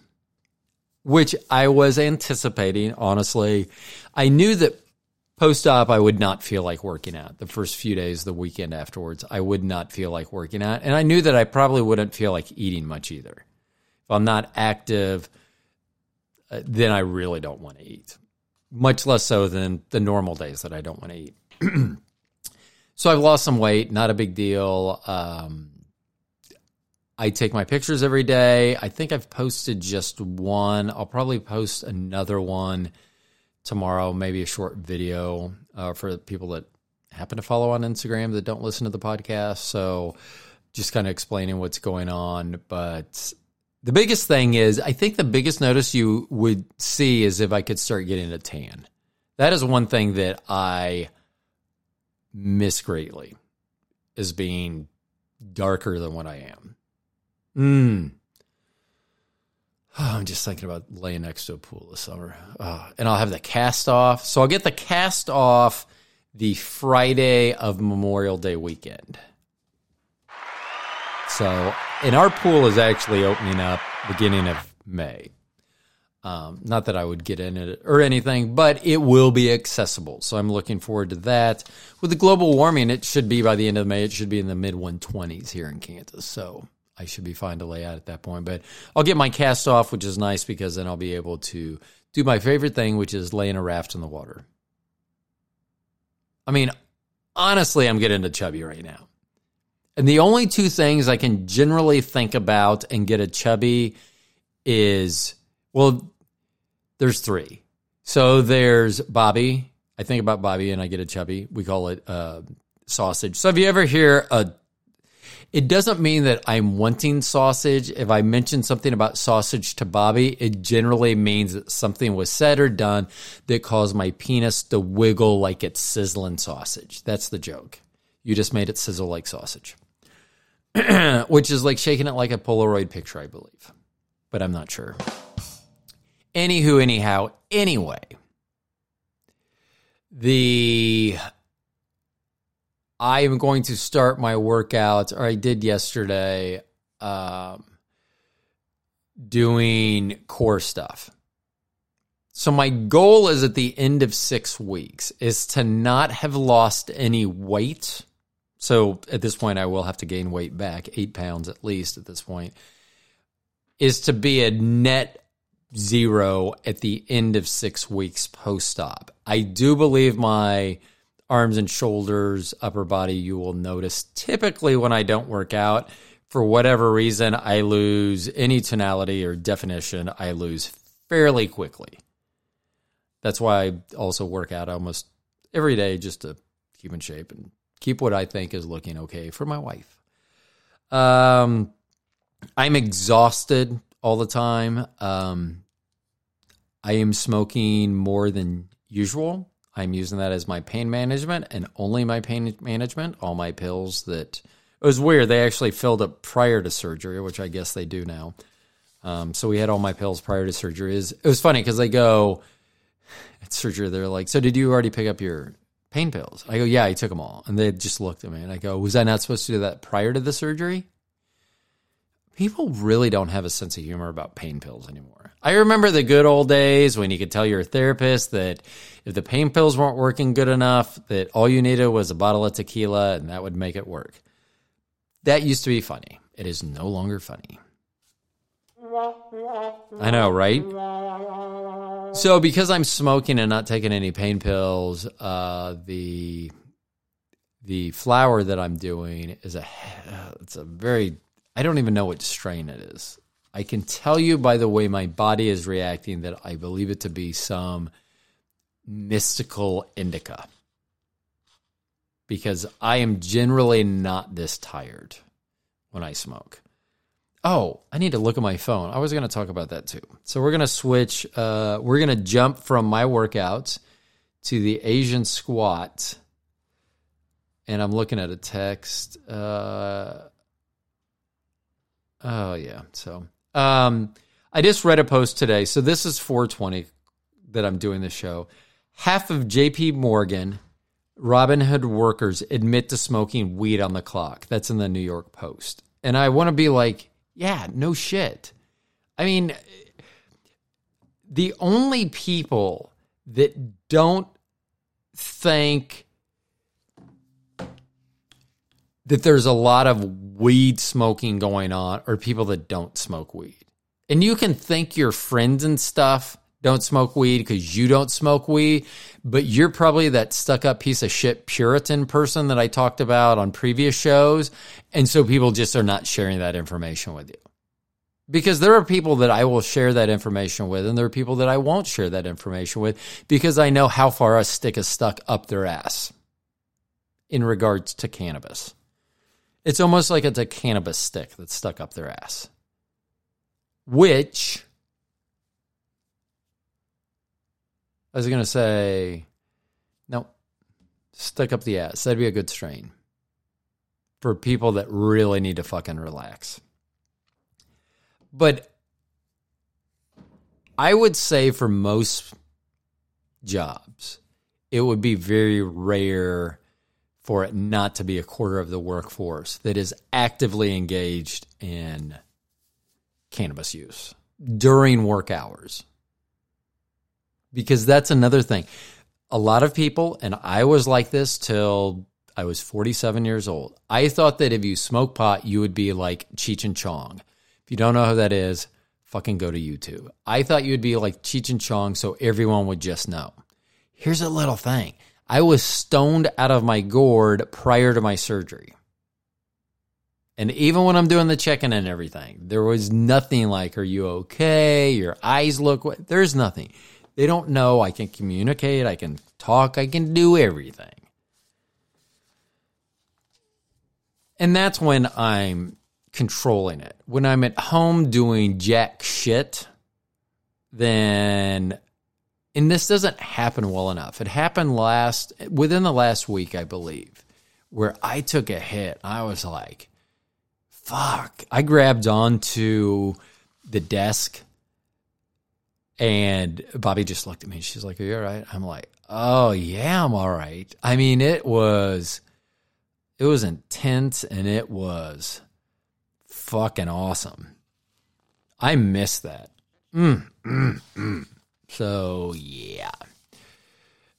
which 1.05 1.33
I 1.49 1.69
was 1.69 1.97
anticipating. 1.97 2.93
Honestly, 2.95 3.69
I 4.13 4.27
knew 4.27 4.55
that 4.55 4.77
post 5.37 5.65
op 5.67 5.89
I 5.89 5.99
would 5.99 6.19
not 6.19 6.43
feel 6.43 6.63
like 6.63 6.83
working 6.83 7.15
out. 7.15 7.37
The 7.37 7.47
first 7.47 7.77
few 7.77 7.95
days, 7.95 8.25
the 8.25 8.33
weekend 8.33 8.73
afterwards, 8.73 9.23
I 9.31 9.39
would 9.39 9.63
not 9.63 9.93
feel 9.93 10.11
like 10.11 10.33
working 10.33 10.61
out, 10.61 10.81
and 10.83 10.93
I 10.93 11.03
knew 11.03 11.21
that 11.21 11.35
I 11.35 11.45
probably 11.45 11.81
wouldn't 11.81 12.13
feel 12.13 12.33
like 12.33 12.51
eating 12.57 12.85
much 12.85 13.12
either. 13.12 13.31
If 13.38 14.12
I'm 14.12 14.25
not 14.25 14.51
active 14.55 15.29
uh, 16.51 16.62
then 16.65 16.91
I 16.91 17.00
really 17.00 17.39
don't 17.39 17.59
want 17.59 17.79
to 17.79 17.85
eat. 17.85 18.17
Much 18.71 19.05
less 19.05 19.24
so 19.24 19.47
than 19.47 19.81
the 19.89 20.00
normal 20.00 20.35
days 20.35 20.62
that 20.62 20.74
I 20.74 20.81
don't 20.81 21.01
want 21.01 21.13
to 21.13 21.19
eat. 21.19 21.35
so 22.95 23.12
I've 23.12 23.19
lost 23.19 23.43
some 23.43 23.57
weight, 23.57 23.91
not 23.91 24.09
a 24.09 24.13
big 24.13 24.35
deal. 24.35 25.01
Um, 25.07 25.71
I 27.17 27.29
take 27.29 27.53
my 27.53 27.63
pictures 27.63 28.03
every 28.03 28.24
day. 28.24 28.75
I 28.75 28.89
think 28.89 29.12
I've 29.12 29.29
posted 29.29 29.79
just 29.79 30.19
one. 30.19 30.89
I'll 30.89 31.05
probably 31.05 31.39
post 31.39 31.84
another 31.84 32.39
one 32.41 32.91
tomorrow, 33.63 34.12
maybe 34.13 34.41
a 34.41 34.45
short 34.45 34.75
video 34.77 35.53
uh, 35.75 35.93
for 35.93 36.17
people 36.17 36.50
that 36.50 36.65
happen 37.12 37.38
to 37.38 37.41
follow 37.41 37.72
on 37.72 37.81
Instagram 37.84 38.34
that 38.34 38.43
don't 38.43 38.62
listen 38.62 38.84
to 38.84 38.89
the 38.89 39.00
podcast. 39.00 39.57
So 39.57 40.15
just 40.74 40.91
kind 40.91 41.07
of 41.07 41.12
explaining 41.12 41.57
what's 41.57 41.79
going 41.79 42.10
on. 42.10 42.60
But 42.67 43.34
the 43.81 43.93
biggest 43.93 44.27
thing 44.27 44.55
is, 44.55 44.79
I 44.79 44.91
think 44.91 45.15
the 45.15 45.24
biggest 45.24 45.62
notice 45.62 45.95
you 45.95 46.27
would 46.29 46.65
see 46.79 47.24
is 47.24 47.39
if 47.39 47.53
I 47.53 47.62
could 47.62 47.79
start 47.79 48.07
getting 48.07 48.31
a 48.34 48.38
tan. 48.38 48.88
That 49.38 49.53
is 49.53 49.63
one 49.63 49.88
thing 49.88 50.15
that 50.15 50.41
I 50.50 51.10
miss 52.34 52.81
greatly, 52.81 53.36
is 54.17 54.34
being 54.34 54.89
darker 55.53 56.00
than 56.00 56.13
what 56.13 56.27
I 56.27 56.48
am. 56.51 56.75
Mm. 57.55 58.12
Oh, 59.97 60.17
I'm 60.17 60.25
just 60.25 60.43
thinking 60.43 60.65
about 60.65 60.91
laying 60.91 61.21
next 61.21 61.45
to 61.45 61.53
a 61.53 61.57
pool 61.57 61.88
this 61.91 62.01
summer. 62.01 62.35
Oh, 62.59 62.89
and 62.97 63.07
I'll 63.07 63.17
have 63.17 63.29
the 63.29 63.39
cast 63.39 63.88
off. 63.88 64.25
So 64.25 64.41
I'll 64.41 64.47
get 64.47 64.63
the 64.63 64.71
cast 64.71 65.29
off 65.29 65.85
the 66.33 66.53
Friday 66.53 67.53
of 67.53 67.79
Memorial 67.79 68.38
Day 68.38 68.57
weekend. 68.57 69.17
So, 71.29 71.74
and 72.03 72.13
our 72.13 72.29
pool 72.29 72.65
is 72.65 72.77
actually 72.77 73.24
opening 73.24 73.59
up 73.59 73.79
beginning 74.07 74.47
of 74.47 74.74
May. 74.85 75.29
Um, 76.24 76.59
not 76.63 76.85
that 76.85 76.97
I 76.97 77.05
would 77.05 77.24
get 77.24 77.39
in 77.39 77.55
it 77.55 77.81
or 77.85 78.01
anything, 78.01 78.55
but 78.55 78.85
it 78.85 78.97
will 78.97 79.31
be 79.31 79.53
accessible. 79.53 80.21
So 80.21 80.38
I'm 80.38 80.51
looking 80.51 80.79
forward 80.79 81.12
to 81.12 81.17
that. 81.17 81.63
With 82.01 82.09
the 82.09 82.15
global 82.15 82.55
warming, 82.55 82.89
it 82.89 83.05
should 83.05 83.29
be 83.29 83.41
by 83.41 83.55
the 83.55 83.67
end 83.67 83.77
of 83.77 83.85
May, 83.85 84.03
it 84.03 84.12
should 84.12 84.29
be 84.29 84.39
in 84.39 84.47
the 84.47 84.55
mid 84.55 84.74
120s 84.74 85.51
here 85.51 85.69
in 85.69 85.79
Kansas. 85.79 86.25
So 86.25 86.67
I 86.97 87.05
should 87.05 87.23
be 87.23 87.33
fine 87.33 87.59
to 87.59 87.65
lay 87.65 87.83
out 87.83 87.95
at 87.95 88.05
that 88.05 88.21
point. 88.21 88.45
But 88.45 88.61
I'll 88.95 89.03
get 89.03 89.17
my 89.17 89.29
cast 89.29 89.67
off, 89.67 89.91
which 89.91 90.05
is 90.05 90.17
nice 90.17 90.43
because 90.43 90.75
then 90.75 90.87
I'll 90.87 90.97
be 90.97 91.15
able 91.15 91.39
to 91.39 91.79
do 92.13 92.23
my 92.23 92.39
favorite 92.39 92.75
thing, 92.75 92.97
which 92.97 93.13
is 93.13 93.33
lay 93.33 93.49
in 93.49 93.55
a 93.55 93.61
raft 93.61 93.95
in 93.95 94.01
the 94.01 94.07
water. 94.07 94.45
I 96.47 96.51
mean, 96.51 96.71
honestly, 97.35 97.87
I'm 97.87 97.99
getting 97.99 98.21
to 98.21 98.29
chubby 98.29 98.63
right 98.63 98.83
now. 98.83 99.07
And 99.97 100.07
the 100.07 100.19
only 100.19 100.47
two 100.47 100.69
things 100.69 101.07
I 101.07 101.17
can 101.17 101.47
generally 101.47 102.01
think 102.01 102.35
about 102.35 102.91
and 102.91 103.07
get 103.07 103.19
a 103.19 103.27
chubby 103.27 103.95
is 104.65 105.35
well, 105.73 106.09
there's 106.99 107.19
three. 107.19 107.61
So 108.03 108.41
there's 108.41 109.01
Bobby. 109.01 109.71
I 109.97 110.03
think 110.03 110.21
about 110.21 110.41
Bobby 110.41 110.71
and 110.71 110.81
I 110.81 110.87
get 110.87 110.99
a 110.99 111.05
chubby. 111.05 111.47
We 111.51 111.63
call 111.63 111.89
it 111.89 112.03
uh, 112.07 112.41
sausage. 112.87 113.35
So 113.35 113.49
if 113.49 113.57
you 113.57 113.67
ever 113.67 113.83
hear 113.83 114.25
a 114.31 114.51
it 115.55 115.69
doesn't 115.69 116.01
mean 116.01 116.25
that 116.25 116.43
I'm 116.47 116.77
wanting 116.77 117.21
sausage. 117.21 117.89
If 117.89 118.09
I 118.12 118.24
mention 118.24 118.62
something 118.62 118.91
about 118.91 119.17
sausage 119.17 119.77
to 119.77 119.85
Bobby, 119.85 120.33
it 120.33 120.62
generally 120.62 121.15
means 121.15 121.53
that 121.53 121.71
something 121.71 122.13
was 122.13 122.29
said 122.29 122.59
or 122.59 122.67
done 122.67 123.07
that 123.47 123.63
caused 123.63 123.95
my 123.95 124.12
penis 124.12 124.63
to 124.63 124.81
wiggle 124.81 125.39
like 125.39 125.63
it's 125.63 125.79
sizzling 125.79 126.39
sausage. 126.39 127.05
That's 127.05 127.29
the 127.29 127.39
joke. 127.39 127.79
You 128.21 128.35
just 128.35 128.53
made 128.53 128.67
it 128.67 128.77
sizzle 128.77 129.07
like 129.07 129.27
sausage, 129.27 129.77
which 131.29 131.50
is 131.50 131.63
like 131.63 131.77
shaking 131.77 132.07
it 132.07 132.15
like 132.15 132.31
a 132.31 132.38
Polaroid 132.38 132.89
picture, 132.89 133.21
I 133.21 133.27
believe. 133.27 133.71
But 134.31 134.41
I'm 134.41 134.51
not 134.51 134.69
sure. 134.69 134.97
Anywho, 136.35 136.81
anyhow, 136.81 137.31
anyway, 137.50 138.03
the 140.12 141.15
I 142.99 143.21
am 143.21 143.37
going 143.37 143.63
to 143.63 143.77
start 143.77 144.19
my 144.19 144.33
workouts, 144.33 145.11
or 145.11 145.23
I 145.23 145.35
did 145.35 145.63
yesterday, 145.63 146.61
um, 147.01 147.65
doing 149.27 150.19
core 150.27 150.59
stuff. 150.59 151.09
So 152.31 152.51
my 152.51 152.69
goal 152.69 153.29
is 153.29 153.43
at 153.43 153.55
the 153.55 153.77
end 153.77 154.03
of 154.03 154.13
six 154.13 154.59
weeks 154.59 155.11
is 155.19 155.47
to 155.47 155.63
not 155.63 156.11
have 156.11 156.35
lost 156.35 156.91
any 156.93 157.25
weight. 157.25 158.01
So 158.57 158.99
at 159.11 159.21
this 159.21 159.35
point, 159.35 159.59
I 159.59 159.67
will 159.67 159.83
have 159.83 159.97
to 159.97 160.05
gain 160.05 160.31
weight 160.31 160.57
back, 160.57 160.97
eight 160.97 161.13
pounds 161.13 161.47
at 161.47 161.63
least 161.63 161.97
at 161.97 162.05
this 162.05 162.21
point, 162.21 162.53
is 163.79 164.01
to 164.01 164.13
be 164.13 164.43
a 164.43 164.51
net 164.51 165.25
zero 165.77 166.53
at 166.65 166.79
the 166.79 167.03
end 167.09 167.35
of 167.35 167.47
six 167.47 167.89
weeks 167.89 168.27
post 168.27 168.79
op. 168.79 169.11
I 169.25 169.41
do 169.41 169.75
believe 169.75 170.17
my 170.17 170.79
arms 171.29 171.58
and 171.58 171.70
shoulders, 171.70 172.53
upper 172.62 172.86
body, 172.86 173.15
you 173.15 173.38
will 173.38 173.53
notice 173.53 174.03
typically 174.15 174.75
when 174.75 174.91
I 174.91 175.03
don't 175.03 175.27
work 175.27 175.53
out, 175.53 175.89
for 176.29 176.44
whatever 176.44 176.91
reason, 176.91 177.36
I 177.36 177.62
lose 177.62 178.29
any 178.36 178.62
tonality 178.62 179.25
or 179.25 179.36
definition, 179.36 180.10
I 180.20 180.32
lose 180.32 180.72
fairly 181.08 181.48
quickly. 181.48 182.00
That's 183.22 183.39
why 183.41 183.63
I 183.63 183.74
also 183.98 184.25
work 184.25 184.51
out 184.51 184.70
almost 184.70 185.08
every 185.53 185.75
day 185.75 185.98
just 185.98 186.22
to 186.22 186.36
keep 186.77 186.94
in 186.94 187.00
shape 187.00 187.32
and 187.32 187.51
keep 187.79 188.01
what 188.01 188.13
I 188.13 188.25
think 188.25 188.53
is 188.53 188.65
looking 188.65 188.98
okay 189.00 189.32
for 189.32 189.46
my 189.46 189.58
wife. 189.58 190.00
Um, 190.91 191.74
I'm 192.55 192.75
exhausted 192.75 193.79
all 194.01 194.17
the 194.17 194.27
time. 194.27 194.86
Um, 195.00 195.63
I 196.84 196.94
am 196.94 197.13
smoking 197.13 197.96
more 197.96 198.29
than 198.29 198.70
usual. 198.88 199.50
I'm 199.75 199.94
using 199.94 200.20
that 200.20 200.32
as 200.32 200.48
my 200.48 200.62
pain 200.62 200.89
management 200.89 201.48
and 201.51 201.67
only 201.75 202.05
my 202.05 202.22
pain 202.22 202.55
management. 202.62 203.17
All 203.22 203.36
my 203.36 203.51
pills 203.51 204.03
that 204.03 204.41
it 204.82 204.86
was 204.86 205.00
weird. 205.00 205.27
They 205.27 205.44
actually 205.46 205.72
filled 205.72 206.01
up 206.01 206.22
prior 206.22 206.62
to 206.62 206.72
surgery, 206.72 207.20
which 207.20 207.39
I 207.39 207.48
guess 207.48 207.74
they 207.74 207.86
do 207.86 208.05
now. 208.05 208.36
Um, 209.03 209.34
so 209.34 209.48
we 209.48 209.60
had 209.60 209.70
all 209.70 209.79
my 209.79 209.94
pills 209.94 210.22
prior 210.22 210.46
to 210.46 210.53
surgery. 210.53 210.96
Is 210.96 211.12
It 211.12 211.25
was 211.25 211.41
funny 211.41 211.60
because 211.60 211.77
they 211.77 211.89
go 211.89 212.41
at 213.41 213.53
surgery. 213.53 213.89
They're 213.89 214.08
like, 214.08 214.29
"So 214.29 214.39
did 214.39 214.58
you 214.58 214.72
already 214.72 214.89
pick 214.89 215.08
up 215.08 215.22
your 215.22 215.53
pain 215.91 216.10
pills?" 216.10 216.46
I 216.48 216.58
go, 216.58 216.63
"Yeah, 216.63 216.86
I 216.86 216.94
took 216.94 217.10
them 217.10 217.20
all." 217.20 217.44
And 217.46 217.60
they 217.60 217.72
just 217.72 218.01
looked 218.01 218.24
at 218.24 218.32
me 218.32 218.41
and 218.41 218.51
I 218.51 218.58
go, 218.58 218.77
"Was 218.77 218.96
I 218.96 219.03
not 219.03 219.22
supposed 219.22 219.46
to 219.48 219.53
do 219.53 219.60
that 219.60 219.82
prior 219.82 220.13
to 220.13 220.20
the 220.20 220.34
surgery?" 220.34 220.86
People 222.36 222.70
really 222.70 223.10
don't 223.10 223.29
have 223.29 223.46
a 223.46 223.50
sense 223.50 223.77
of 223.77 223.84
humor 223.84 224.10
about 224.10 224.36
pain 224.36 224.60
pills 224.60 224.89
anymore. 224.89 225.34
I 225.41 225.51
remember 225.51 225.91
the 225.91 226.03
good 226.03 226.25
old 226.25 226.50
days 226.50 226.98
when 226.98 227.12
you 227.12 227.17
could 227.17 227.32
tell 227.32 227.46
your 227.46 227.63
therapist 227.63 228.32
that 228.32 228.62
if 229.05 229.13
the 229.13 229.21
pain 229.21 229.51
pills 229.51 229.77
weren't 229.77 229.97
working 229.97 230.33
good 230.33 230.47
enough, 230.47 231.00
that 231.07 231.29
all 231.33 231.47
you 231.47 231.62
needed 231.62 231.88
was 231.88 232.09
a 232.09 232.15
bottle 232.15 232.43
of 232.43 232.53
tequila 232.53 233.15
and 233.15 233.29
that 233.29 233.43
would 233.43 233.55
make 233.55 233.75
it 233.75 233.88
work. 233.88 234.13
That 235.24 235.43
used 235.43 235.63
to 235.63 235.69
be 235.69 235.81
funny. 235.81 236.19
It 236.33 236.47
is 236.47 236.63
no 236.63 236.88
longer 236.88 237.19
funny. 237.19 237.59
I 240.00 240.12
know, 240.12 240.29
right? 240.29 240.63
So, 242.15 242.39
because 242.39 242.69
I'm 242.69 242.83
smoking 242.83 243.39
and 243.39 243.50
not 243.50 243.67
taking 243.67 243.91
any 243.91 244.12
pain 244.12 244.39
pills, 244.39 245.07
uh, 245.19 245.75
the 245.85 246.51
the 247.63 247.91
flower 247.91 248.43
that 248.43 248.59
I'm 248.59 248.77
doing 248.77 249.38
is 249.41 249.55
a 249.55 249.65
it's 250.41 250.55
a 250.55 250.63
very 250.63 251.17
I 251.55 251.63
don't 251.63 251.77
even 251.77 251.93
know 251.93 252.05
what 252.05 252.21
strain 252.21 252.69
it 252.69 252.79
is. 252.93 253.19
I 253.53 253.63
can 253.63 253.81
tell 253.81 254.19
you 254.19 254.38
by 254.38 254.57
the 254.57 254.67
way 254.67 254.88
my 254.88 255.07
body 255.07 255.50
is 255.50 255.65
reacting 255.67 256.21
that 256.21 256.39
I 256.43 256.55
believe 256.55 256.89
it 256.89 257.01
to 257.01 257.09
be 257.09 257.33
some 257.33 257.89
mystical 258.88 259.92
indica. 259.96 260.48
Because 262.27 262.65
I 262.82 262.98
am 262.98 263.20
generally 263.20 263.84
not 263.84 264.36
this 264.36 264.58
tired 264.58 265.15
when 265.92 266.04
I 266.04 266.13
smoke. 266.13 266.62
Oh, 267.44 267.82
I 267.92 268.00
need 268.00 268.13
to 268.13 268.18
look 268.18 268.38
at 268.38 268.44
my 268.44 268.58
phone. 268.58 268.89
I 268.89 268.98
was 268.98 269.12
going 269.12 269.22
to 269.22 269.30
talk 269.30 269.50
about 269.50 269.70
that 269.70 269.86
too. 269.86 270.01
So 270.24 270.42
we're 270.42 270.50
going 270.50 270.62
to 270.62 270.68
switch. 270.68 271.27
Uh, 271.36 271.77
we're 271.80 272.00
going 272.00 272.10
to 272.10 272.24
jump 272.24 272.58
from 272.58 272.86
my 272.86 273.04
workouts 273.04 273.77
to 274.46 274.60
the 274.60 274.82
Asian 274.82 275.25
squat. 275.25 276.18
And 277.68 277.84
I'm 277.84 277.92
looking 277.92 278.20
at 278.20 278.32
a 278.32 278.36
text. 278.36 279.18
Uh, 279.30 280.22
oh, 282.24 282.56
yeah. 282.56 282.82
So 282.94 283.27
um, 283.54 284.15
I 284.51 284.63
just 284.63 284.84
read 284.84 284.98
a 284.98 285.04
post 285.04 285.38
today. 285.38 285.65
So 285.65 285.82
this 285.82 286.08
is 286.08 286.18
420 286.18 286.88
that 287.51 287.63
I'm 287.63 287.77
doing 287.77 288.01
the 288.01 288.10
show. 288.10 288.48
Half 288.95 289.29
of 289.29 289.43
JP 289.43 289.95
Morgan 289.95 290.59
Robinhood 291.17 291.85
workers 291.85 292.43
admit 292.49 292.89
to 292.89 292.97
smoking 292.97 293.55
weed 293.57 293.79
on 293.79 293.93
the 293.93 294.01
clock. 294.01 294.47
That's 294.47 294.69
in 294.69 294.77
the 294.77 294.89
New 294.89 294.99
York 294.99 295.31
Post. 295.31 295.83
And 296.03 296.17
I 296.17 296.29
want 296.29 296.47
to 296.47 296.51
be 296.51 296.69
like, 296.69 297.09
yeah, 297.33 297.67
no 297.73 297.93
shit. 297.93 298.51
I 299.17 299.25
mean, 299.25 299.53
the 301.29 301.53
only 301.59 302.09
people 302.09 302.91
that 303.27 303.87
don't 303.87 304.27
think 305.15 306.05
that 309.05 309.23
there's 309.23 309.45
a 309.45 309.51
lot 309.51 309.87
of 309.87 310.03
weed 310.35 310.79
smoking 310.79 311.39
going 311.39 311.71
on 311.71 312.01
are 312.07 312.17
people 312.17 312.45
that 312.45 312.67
don't 312.67 312.97
smoke 312.97 313.33
weed. 313.33 313.65
And 314.09 314.23
you 314.23 314.35
can 314.35 314.53
think 314.53 314.97
your 314.97 315.11
friends 315.11 315.63
and 315.63 315.79
stuff 315.79 316.37
don't 316.65 316.81
smoke 316.81 317.15
weed 317.15 317.38
because 317.38 317.77
you 317.77 317.88
don't 317.88 318.10
smoke 318.10 318.48
weed, 318.48 318.88
but 319.24 319.43
you're 319.43 319.69
probably 319.69 320.10
that 320.10 320.34
stuck 320.34 320.65
up 320.65 320.79
piece 320.79 321.03
of 321.03 321.12
shit 321.12 321.45
Puritan 321.45 322.07
person 322.07 322.48
that 322.48 322.57
I 322.57 322.65
talked 322.65 323.01
about 323.01 323.38
on 323.38 323.51
previous 323.51 323.95
shows. 323.95 324.50
And 324.91 325.07
so 325.07 325.24
people 325.24 325.51
just 325.51 325.75
are 325.75 325.84
not 325.84 326.07
sharing 326.07 326.39
that 326.39 326.55
information 326.55 327.13
with 327.13 327.29
you. 327.29 327.36
Because 328.27 328.60
there 328.60 328.74
are 328.74 328.84
people 328.84 329.17
that 329.17 329.29
I 329.29 329.45
will 329.45 329.62
share 329.62 329.93
that 329.93 330.10
information 330.10 330.67
with, 330.67 330.88
and 330.88 330.98
there 330.98 331.05
are 331.05 331.12
people 331.12 331.36
that 331.36 331.48
I 331.48 331.57
won't 331.57 331.86
share 331.86 332.10
that 332.10 332.25
information 332.25 332.81
with 332.81 332.98
because 333.27 333.60
I 333.60 333.69
know 333.69 333.88
how 333.88 334.10
far 334.10 334.39
a 334.39 334.43
stick 334.43 334.75
is 334.75 334.88
stuck 334.88 335.19
up 335.27 335.45
their 335.45 335.67
ass 335.67 336.12
in 337.29 337.43
regards 337.43 337.93
to 337.93 338.07
cannabis. 338.07 338.74
It's 339.65 339.79
almost 339.79 340.10
like 340.10 340.25
it's 340.25 340.39
a 340.39 340.48
cannabis 340.48 340.98
stick 340.98 341.36
that's 341.38 341.53
stuck 341.53 341.79
up 341.79 341.93
their 341.93 342.10
ass, 342.10 342.50
which 343.86 344.64
I 348.15 348.19
was 348.19 348.27
to 348.27 348.45
say, 348.45 349.25
no, 350.07 350.25
stick 351.12 351.51
up 351.51 351.65
the 351.65 351.79
ass. 351.79 352.05
That'd 352.05 352.17
be 352.17 352.27
a 352.27 352.31
good 352.31 352.50
strain 352.50 352.91
for 354.22 354.34
people 354.34 354.74
that 354.74 354.89
really 354.89 355.41
need 355.41 355.57
to 355.57 355.63
fucking 355.63 356.00
relax. 356.00 356.62
But 358.31 358.72
I 360.77 360.93
would 360.93 361.17
say 361.17 361.51
for 361.51 361.67
most 361.67 362.34
jobs, 363.43 364.19
it 364.72 364.79
would 364.79 365.01
be 365.01 365.15
very 365.15 365.62
rare 365.62 366.62
for 367.22 367.43
it 367.43 367.53
not 367.53 367.95
to 367.95 368.05
be 368.05 368.17
a 368.17 368.24
quarter 368.24 368.60
of 368.60 368.69
the 368.69 368.79
workforce 368.79 369.57
that 369.60 369.75
is 369.75 369.93
actively 370.13 370.77
engaged 370.77 371.48
in 371.60 372.15
cannabis 373.29 373.74
use 373.74 374.15
during 374.57 375.03
work 375.03 375.31
hours 375.31 375.84
because 377.55 377.85
that's 377.85 378.12
another 378.12 378.43
thing. 378.43 378.65
A 379.31 379.39
lot 379.39 379.63
of 379.63 379.74
people, 379.74 380.19
and 380.21 380.35
I 380.43 380.65
was 380.65 380.88
like 380.88 381.09
this 381.09 381.39
till 381.39 382.05
I 382.38 382.43
was 382.43 382.62
47 382.62 383.25
years 383.25 383.47
old. 383.47 383.79
I 383.89 384.09
thought 384.09 384.38
that 384.39 384.53
if 384.53 384.63
you 384.63 384.75
smoke 384.75 385.15
pot, 385.15 385.45
you 385.45 385.62
would 385.62 385.74
be 385.74 385.93
like 385.93 386.29
Cheech 386.35 386.65
and 386.65 386.77
Chong. 386.77 387.21
If 387.63 387.71
you 387.71 387.77
don't 387.77 387.95
know 387.95 388.05
who 388.05 388.15
that 388.17 388.33
is, 388.33 388.67
fucking 389.05 389.38
go 389.38 389.50
to 389.50 389.59
YouTube. 389.59 390.09
I 390.27 390.43
thought 390.43 390.65
you'd 390.65 390.81
be 390.81 390.97
like 390.97 391.24
Cheech 391.24 391.50
and 391.50 391.62
Chong 391.62 391.95
so 391.95 392.17
everyone 392.19 392.67
would 392.67 392.81
just 392.81 393.07
know. 393.07 393.33
Here's 393.93 394.21
a 394.21 394.29
little 394.29 394.57
thing 394.57 394.93
I 395.27 395.41
was 395.41 395.63
stoned 395.63 396.29
out 396.38 396.51
of 396.51 396.63
my 396.63 396.81
gourd 396.81 397.51
prior 397.51 397.93
to 397.93 398.01
my 398.01 398.15
surgery. 398.15 398.74
And 400.38 400.51
even 400.51 400.83
when 400.83 400.97
I'm 400.97 401.07
doing 401.07 401.27
the 401.27 401.38
checking 401.38 401.71
and 401.71 401.88
everything, 401.88 402.39
there 402.41 402.62
was 402.62 402.91
nothing 402.91 403.47
like, 403.47 403.77
Are 403.77 403.83
you 403.83 404.07
okay? 404.07 404.91
Your 404.91 405.15
eyes 405.24 405.62
look, 405.62 405.85
there's 406.07 406.35
nothing. 406.35 406.74
They 407.15 407.27
don't 407.27 407.50
know 407.50 407.81
I 407.81 407.91
can 407.91 408.07
communicate, 408.07 408.86
I 408.86 408.95
can 408.95 409.19
talk, 409.38 409.77
I 409.77 409.88
can 409.88 410.13
do 410.13 410.38
everything. 410.38 410.89
And 414.38 414.55
that's 414.55 414.81
when 414.81 415.07
I'm 415.15 415.77
controlling 416.12 416.81
it. 416.81 416.95
When 417.05 417.25
I'm 417.25 417.43
at 417.43 417.57
home 417.57 418.10
doing 418.10 418.60
jack 418.60 419.01
shit, 419.01 419.67
then 420.74 421.77
and 422.53 422.72
this 422.72 422.88
doesn't 422.88 423.19
happen 423.19 423.69
well 423.69 423.91
enough. 423.91 424.22
It 424.22 424.27
happened 424.27 424.75
last 424.75 425.34
within 425.50 425.84
the 425.84 425.93
last 425.93 426.29
week, 426.29 426.55
I 426.55 426.63
believe, 426.63 427.25
where 427.69 427.95
I 428.01 428.22
took 428.22 428.50
a 428.50 428.60
hit. 428.60 429.00
I 429.03 429.24
was 429.24 429.43
like, 429.43 429.89
fuck. 430.69 431.43
I 431.51 431.62
grabbed 431.62 432.07
onto 432.07 433.15
the 433.69 433.81
desk 433.81 434.41
and 435.99 436.63
Bobby 436.73 437.03
just 437.03 437.27
looked 437.27 437.43
at 437.43 437.49
me. 437.49 437.61
She's 437.61 437.83
like, 437.83 437.99
Are 437.99 438.03
you 438.03 438.15
all 438.15 438.21
right? 438.21 438.45
I'm 438.53 438.63
like, 438.65 438.89
Oh 439.09 439.51
yeah, 439.51 440.03
I'm 440.03 440.13
all 440.13 440.29
right. 440.29 440.73
I 440.81 440.95
mean, 440.95 441.21
it 441.21 441.45
was 441.45 442.21
it 443.17 443.25
was 443.25 443.43
intense 443.43 444.23
and 444.23 444.47
it 444.47 444.69
was 444.69 445.41
fucking 446.27 446.89
awesome. 446.89 447.55
I 448.59 448.75
miss 448.75 449.19
that. 449.19 449.51
Mm, 449.93 450.27
mm, 450.45 450.81
mm. 450.95 451.25
So 451.69 452.33
yeah. 452.35 452.91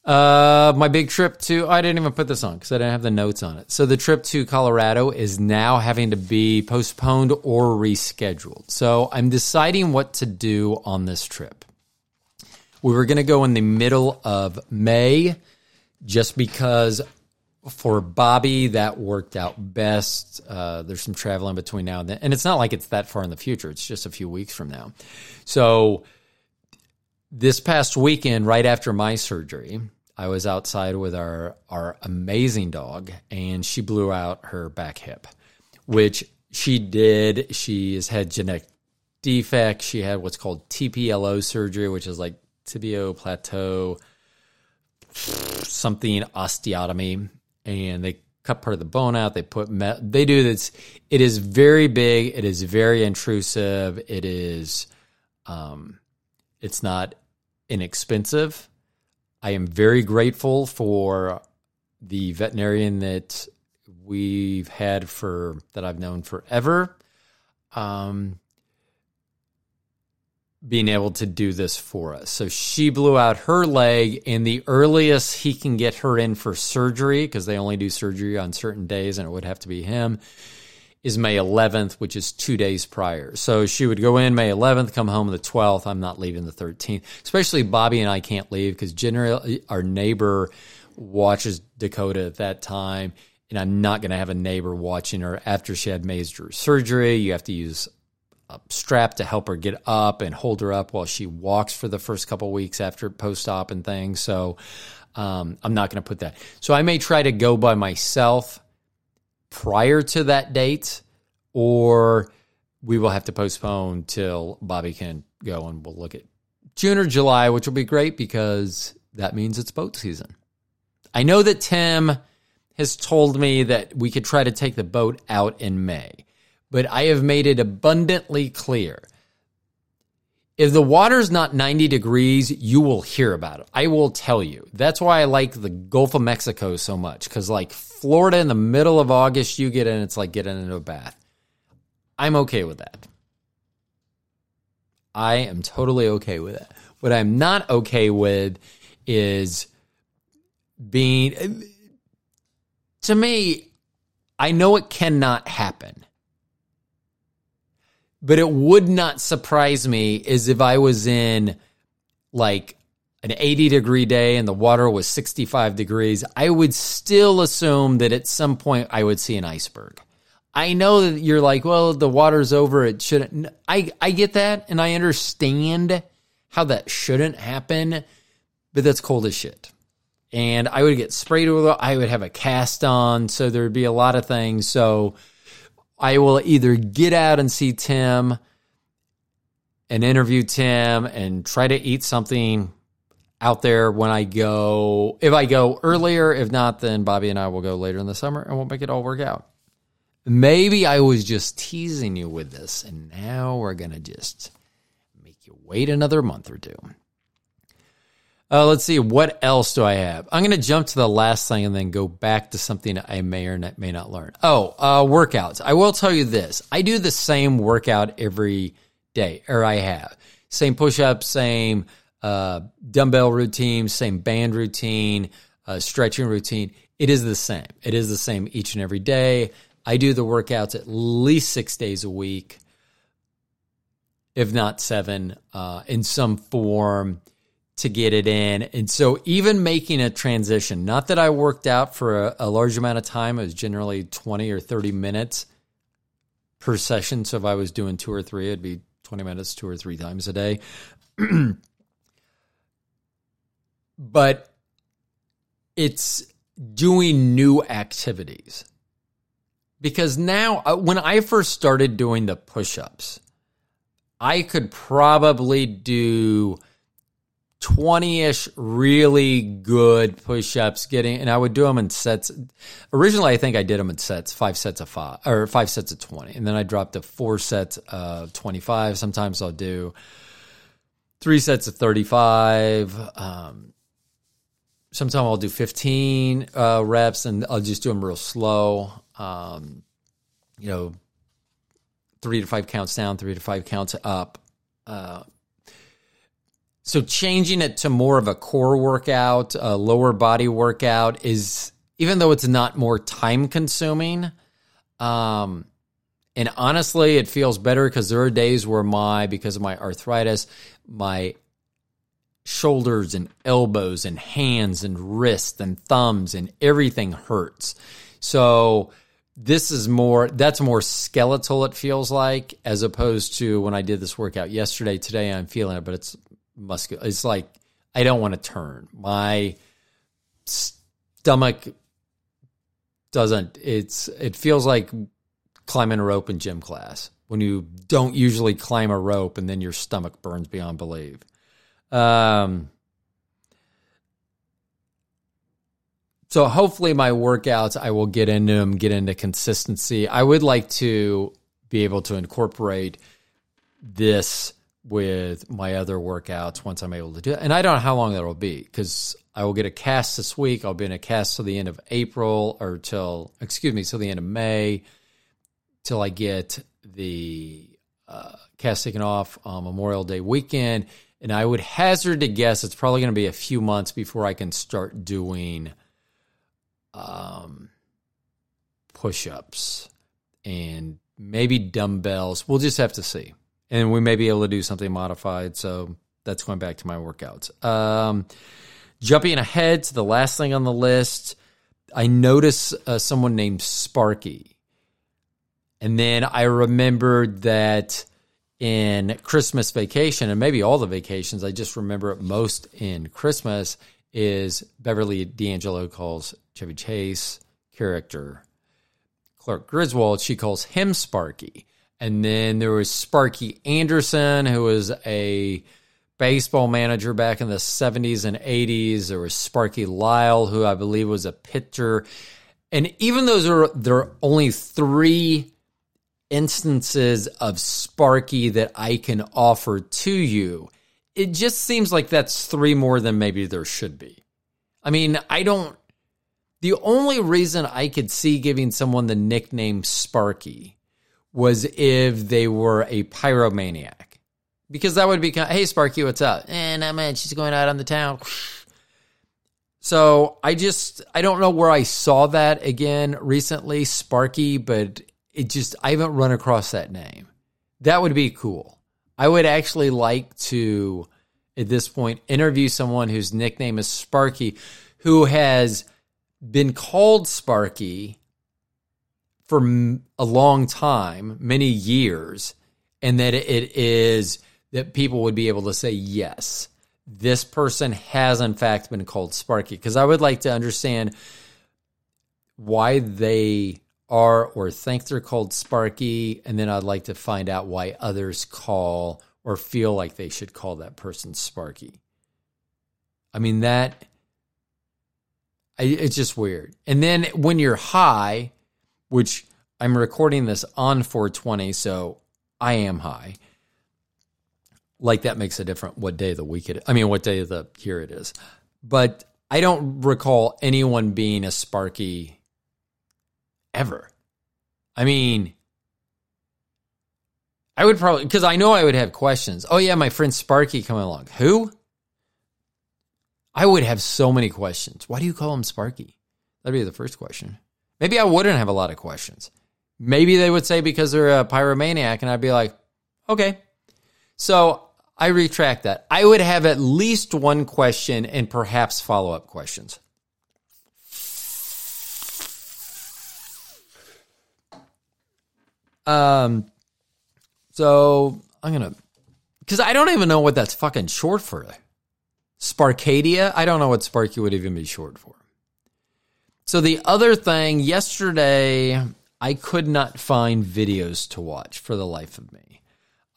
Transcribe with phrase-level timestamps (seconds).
[0.04, 3.02] Uh, my big trip to I didn't even put this on because I didn't have
[3.02, 3.73] the notes on it.
[3.73, 8.71] So the trip to Colorado is now having to be postponed or rescheduled.
[8.71, 11.66] So I'm deciding what to do on this trip.
[12.83, 15.37] We were going to go in the middle of May,
[16.04, 17.00] just because
[17.68, 20.40] for Bobby that worked out best.
[20.49, 23.23] Uh, there's some traveling between now and then, and it's not like it's that far
[23.25, 23.71] in the future.
[23.71, 24.92] It's just a few weeks from now.
[25.45, 26.04] So
[27.33, 29.80] this past weekend, right after my surgery,
[30.16, 35.26] I was outside with our our amazing dog, and she blew out her back hip,
[35.87, 37.54] which she did.
[37.54, 38.64] She has had genetic
[39.23, 39.85] defects.
[39.85, 42.35] She had what's called TPLO surgery, which is like
[42.67, 43.99] tibial plateau
[45.13, 47.31] something osteotomy,
[47.65, 49.35] and they cut part of the bone out.
[49.35, 50.73] They put me- they do this.
[51.11, 52.33] It is very big.
[52.37, 53.99] It is very intrusive.
[54.09, 54.87] It is,
[55.47, 55.99] um,
[56.61, 57.15] it's not
[57.69, 58.69] inexpensive
[59.47, 61.41] I am very grateful for
[62.01, 63.47] the veterinarian that
[64.05, 66.97] we've had for that I've known forever.
[67.73, 68.41] Um,
[70.67, 72.31] being able to do this for us.
[72.31, 76.55] So she blew out her leg, and the earliest he can get her in for
[76.55, 79.83] surgery, because they only do surgery on certain days, and it would have to be
[79.83, 80.19] him,
[81.05, 83.37] is May 11th, which is two days prior.
[83.37, 85.87] So she would go in May 11th, come home the 12th.
[85.87, 87.02] I'm not leaving the 13th.
[87.23, 90.50] Especially Bobby and I can't leave because generally our neighbor
[90.97, 93.13] watches Dakota at that time.
[93.50, 97.15] And I'm not going to have a neighbor watching her after she had major surgery.
[97.15, 97.89] You have to use
[98.69, 101.99] strap to help her get up and hold her up while she walks for the
[101.99, 104.21] first couple weeks after post op and things.
[104.21, 104.56] So
[105.15, 106.37] um, I'm not going to put that.
[106.61, 108.61] So I may try to go by myself
[109.50, 111.02] prior to that date,
[111.52, 112.30] or
[112.82, 116.23] we will have to postpone till Bobby can go and we'll look at
[116.76, 120.37] June or July, which will be great because that means it's boat season.
[121.15, 122.13] I know that Tim
[122.76, 126.25] has told me that we could try to take the boat out in May,
[126.71, 129.02] but I have made it abundantly clear
[130.57, 133.69] if the water's not 90 degrees, you will hear about it.
[133.75, 134.67] I will tell you.
[134.73, 137.29] That's why I like the Gulf of Mexico so much.
[137.29, 140.75] Cause like Florida in the middle of August, you get in, it's like getting into
[140.75, 141.17] a bath.
[142.19, 143.07] I'm okay with that.
[145.15, 146.67] I am totally okay with it.
[147.00, 148.59] What I'm not okay with
[149.07, 149.67] is
[150.91, 151.65] being,
[153.02, 153.69] to me,
[154.39, 156.05] I know it cannot happen
[158.23, 161.57] but it would not surprise me is if I was in
[162.33, 162.76] like
[163.23, 166.25] an 80 degree day and the water was 65 degrees.
[166.37, 170.00] I would still assume that at some point I would see an iceberg.
[170.55, 172.85] I know that you're like, well, the water's over.
[172.85, 173.49] It shouldn't.
[173.69, 176.02] I, I get that and I understand
[176.49, 178.05] how that shouldn't happen,
[178.73, 179.71] but that's cold as shit.
[180.33, 181.76] And I would get sprayed with it.
[181.79, 183.29] I would have a cast on.
[183.29, 184.69] So there would be a lot of things.
[184.69, 185.15] So,
[185.99, 188.39] I will either get out and see Tim
[189.89, 192.73] and interview Tim and try to eat something
[193.41, 195.19] out there when I go.
[195.21, 198.15] If I go earlier, if not, then Bobby and I will go later in the
[198.15, 199.47] summer and we'll make it all work out.
[200.25, 204.50] Maybe I was just teasing you with this, and now we're going to just
[205.23, 206.75] make you wait another month or two.
[208.49, 210.28] Uh, let's see, what else do I have?
[210.30, 213.23] I'm going to jump to the last thing and then go back to something I
[213.23, 214.32] may or may not learn.
[214.41, 215.61] Oh, uh, workouts.
[215.61, 218.76] I will tell you this I do the same workout every
[219.15, 220.17] day, or I have.
[220.49, 221.87] Same push ups, same
[222.23, 225.30] uh, dumbbell routine, same band routine,
[225.67, 226.73] uh, stretching routine.
[227.00, 227.67] It is the same.
[227.82, 229.50] It is the same each and every day.
[229.85, 232.59] I do the workouts at least six days a week,
[234.37, 237.21] if not seven, uh, in some form
[237.76, 238.62] to get it in.
[238.62, 242.78] And so even making a transition, not that I worked out for a, a, large
[242.78, 245.47] amount of time, it was generally 20 or 30 minutes
[246.58, 247.25] per session.
[247.25, 249.99] So if I was doing two or three, it'd be 20 minutes two or three
[249.99, 250.60] times a day.
[253.99, 254.50] but
[255.76, 256.25] it's
[256.75, 258.65] doing new activities.
[259.82, 263.21] Because now, uh, when I first started doing the push ups,
[264.19, 266.58] I could probably do
[267.67, 272.31] 20 ish really good push ups, getting, and I would do them in sets.
[272.93, 275.91] Originally, I think I did them in sets, five sets of five, or five sets
[275.91, 276.37] of 20.
[276.37, 278.97] And then I dropped to four sets of 25.
[278.97, 279.95] Sometimes I'll do
[281.21, 282.97] three sets of 35.
[283.17, 283.73] Um,
[284.93, 288.93] sometimes I'll do 15 uh, reps and I'll just do them real slow.
[289.19, 289.83] Um,
[290.57, 290.93] you know,
[292.23, 294.39] three to five counts down, three to five counts up.
[294.87, 295.25] Uh,
[296.87, 302.21] so changing it to more of a core workout, a lower body workout is, even
[302.21, 304.31] though it's not more time consuming,
[305.01, 305.67] um,
[306.37, 310.47] and honestly, it feels better because there are days where my, because of my arthritis,
[310.87, 311.35] my
[312.45, 317.75] shoulders and elbows and hands and wrists and thumbs and everything hurts.
[318.21, 318.93] So
[319.37, 323.99] this is more that's more skeletal it feels like as opposed to when I did
[323.99, 324.99] this workout yesterday.
[324.99, 326.17] Today I'm feeling it, but it's
[326.56, 327.06] muscular.
[327.06, 327.49] It's like
[327.95, 328.88] I don't want to turn.
[328.92, 329.56] My
[330.45, 331.69] stomach
[333.12, 334.90] doesn't it's it feels like
[335.64, 339.60] climbing a rope in gym class when you don't usually climb a rope and then
[339.60, 341.19] your stomach burns beyond belief.
[341.90, 342.71] Um,
[346.28, 350.08] so hopefully my workouts, I will get into them, get into consistency.
[350.08, 351.32] I would like to
[351.69, 352.99] be able to incorporate
[353.82, 354.52] this
[354.89, 357.39] with my other workouts once I'm able to do it.
[357.41, 360.39] And I don't know how long that'll be because I will get a cast this
[360.39, 360.65] week.
[360.65, 363.99] I'll be in a cast till the end of April or till, excuse me, till
[363.99, 364.85] the end of May,
[365.83, 367.69] till I get the
[368.07, 370.87] uh, cast taken off on Memorial Day weekend.
[371.21, 374.27] And I would hazard to guess it's probably going to be a few months before
[374.27, 375.73] I can start doing
[376.95, 377.71] um,
[378.95, 379.89] push ups
[380.45, 382.47] and maybe dumbbells.
[382.47, 383.35] We'll just have to see.
[383.71, 385.57] And we may be able to do something modified.
[385.57, 387.65] So that's going back to my workouts.
[387.65, 388.26] Um,
[389.00, 391.37] jumping ahead to the last thing on the list,
[391.95, 394.57] I notice uh, someone named Sparky.
[395.81, 398.05] And then I remembered that
[398.59, 403.76] in Christmas vacation, and maybe all the vacations, I just remember it most in Christmas,
[404.13, 407.41] is Beverly D'Angelo calls Chevy Chase
[407.76, 408.43] character
[409.47, 411.67] Clark Griswold, she calls him Sparky.
[411.99, 415.63] And then there was Sparky Anderson, who was a
[416.19, 419.09] baseball manager back in the 70s and 80s.
[419.09, 422.04] There was Sparky Lyle, who I believe was a pitcher.
[422.71, 425.50] And even those are there are only three
[426.30, 430.71] instances of Sparky that I can offer to you,
[431.15, 434.23] it just seems like that's three more than maybe there should be.
[434.82, 435.76] I mean, I don't.
[436.63, 440.75] The only reason I could see giving someone the nickname Sparky
[441.37, 444.19] was if they were a pyromaniac.
[444.71, 446.47] Because that would be hey, Sparky, what's up?
[446.49, 448.19] And eh, man, she's going out on the town.
[449.79, 455.01] So I just, I don't know where I saw that again recently, Sparky, but
[455.33, 457.29] it just I haven't run across that name.
[457.83, 458.81] That would be cool.
[459.17, 461.07] I would actually like to
[461.57, 464.57] at this point interview someone whose nickname is Sparky
[464.99, 465.85] who has
[466.43, 468.19] been called Sparky
[469.47, 469.59] for
[470.19, 472.54] a long time, many years,
[473.02, 474.39] and that it is
[474.73, 476.69] that people would be able to say yes,
[477.06, 481.15] this person has in fact been called Sparky because I would like to understand
[482.56, 487.67] why they are or think they're called Sparky, and then I'd like to find out
[487.67, 492.00] why others call or feel like they should call that person Sparky.
[493.32, 494.04] I mean that
[495.78, 496.75] it's just weird.
[496.87, 498.52] And then when you're high,
[499.08, 499.47] which
[499.80, 502.19] I'm recording this on 420, so
[502.60, 503.34] I am high.
[504.99, 506.82] Like that makes a difference what day of the week it.
[506.86, 508.32] I mean, what day of the year it is.
[508.82, 512.40] But I don't recall anyone being a Sparky
[513.75, 514.08] ever.
[514.97, 515.52] I mean,
[517.76, 519.66] I would probably because I know I would have questions.
[519.71, 521.28] Oh yeah, my friend Sparky coming along.
[521.36, 521.71] Who?
[523.54, 525.08] I would have so many questions.
[525.08, 526.16] Why do you call him Sparky?
[526.62, 527.58] That'd be the first question.
[528.00, 529.50] Maybe I wouldn't have a lot of questions.
[529.99, 532.76] Maybe they would say because they're a pyromaniac, and I'd be like,
[533.28, 533.59] okay.
[534.37, 536.06] So I retract that.
[536.11, 539.99] I would have at least one question and perhaps follow up questions.
[546.06, 546.71] Um,
[547.73, 548.95] so I'm gonna
[549.61, 551.67] because I don't even know what that's fucking short for.
[552.61, 553.52] Sparkadia.
[553.54, 555.35] I don't know what Sparky would even be short for.
[556.67, 559.00] So the other thing, yesterday
[559.41, 562.81] I could not find videos to watch for the life of me.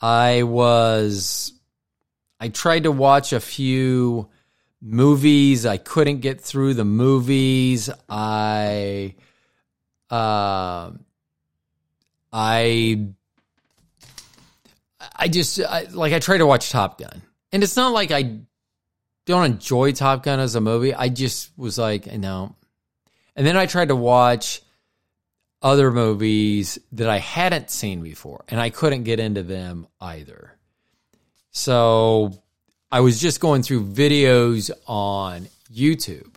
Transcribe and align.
I 0.01 0.43
was 0.43 1.53
I 2.39 2.49
tried 2.49 2.83
to 2.83 2.91
watch 2.91 3.31
a 3.31 3.39
few 3.39 4.29
movies. 4.81 5.67
I 5.67 5.77
couldn't 5.77 6.21
get 6.21 6.41
through 6.41 6.73
the 6.73 6.85
movies. 6.85 7.89
I 8.09 9.13
uh, 10.09 10.91
I 12.33 13.07
I 15.15 15.27
just 15.27 15.59
I, 15.59 15.83
like 15.91 16.13
I 16.13 16.19
tried 16.19 16.37
to 16.37 16.47
watch 16.47 16.71
Top 16.71 16.97
Gun. 16.97 17.21
And 17.51 17.61
it's 17.61 17.75
not 17.75 17.93
like 17.93 18.09
I 18.09 18.39
don't 19.27 19.45
enjoy 19.45 19.91
Top 19.91 20.23
Gun 20.23 20.39
as 20.39 20.55
a 20.55 20.61
movie. 20.61 20.95
I 20.95 21.09
just 21.09 21.51
was 21.57 21.77
like, 21.77 22.07
no. 22.07 22.55
And 23.39 23.47
then 23.47 23.55
I 23.55 23.67
tried 23.67 23.87
to 23.87 23.95
watch 23.95 24.61
other 25.61 25.91
movies 25.91 26.77
that 26.91 27.09
I 27.09 27.19
hadn't 27.19 27.69
seen 27.69 28.01
before, 28.01 28.43
and 28.49 28.59
I 28.59 28.69
couldn't 28.69 29.03
get 29.03 29.21
into 29.21 29.43
them 29.43 29.87
either. 30.01 30.57
So 31.51 32.33
I 32.91 32.99
was 32.99 33.17
just 33.21 33.39
going 33.39 33.63
through 33.63 33.85
videos 33.85 34.71
on 34.87 35.47
YouTube. 35.73 36.35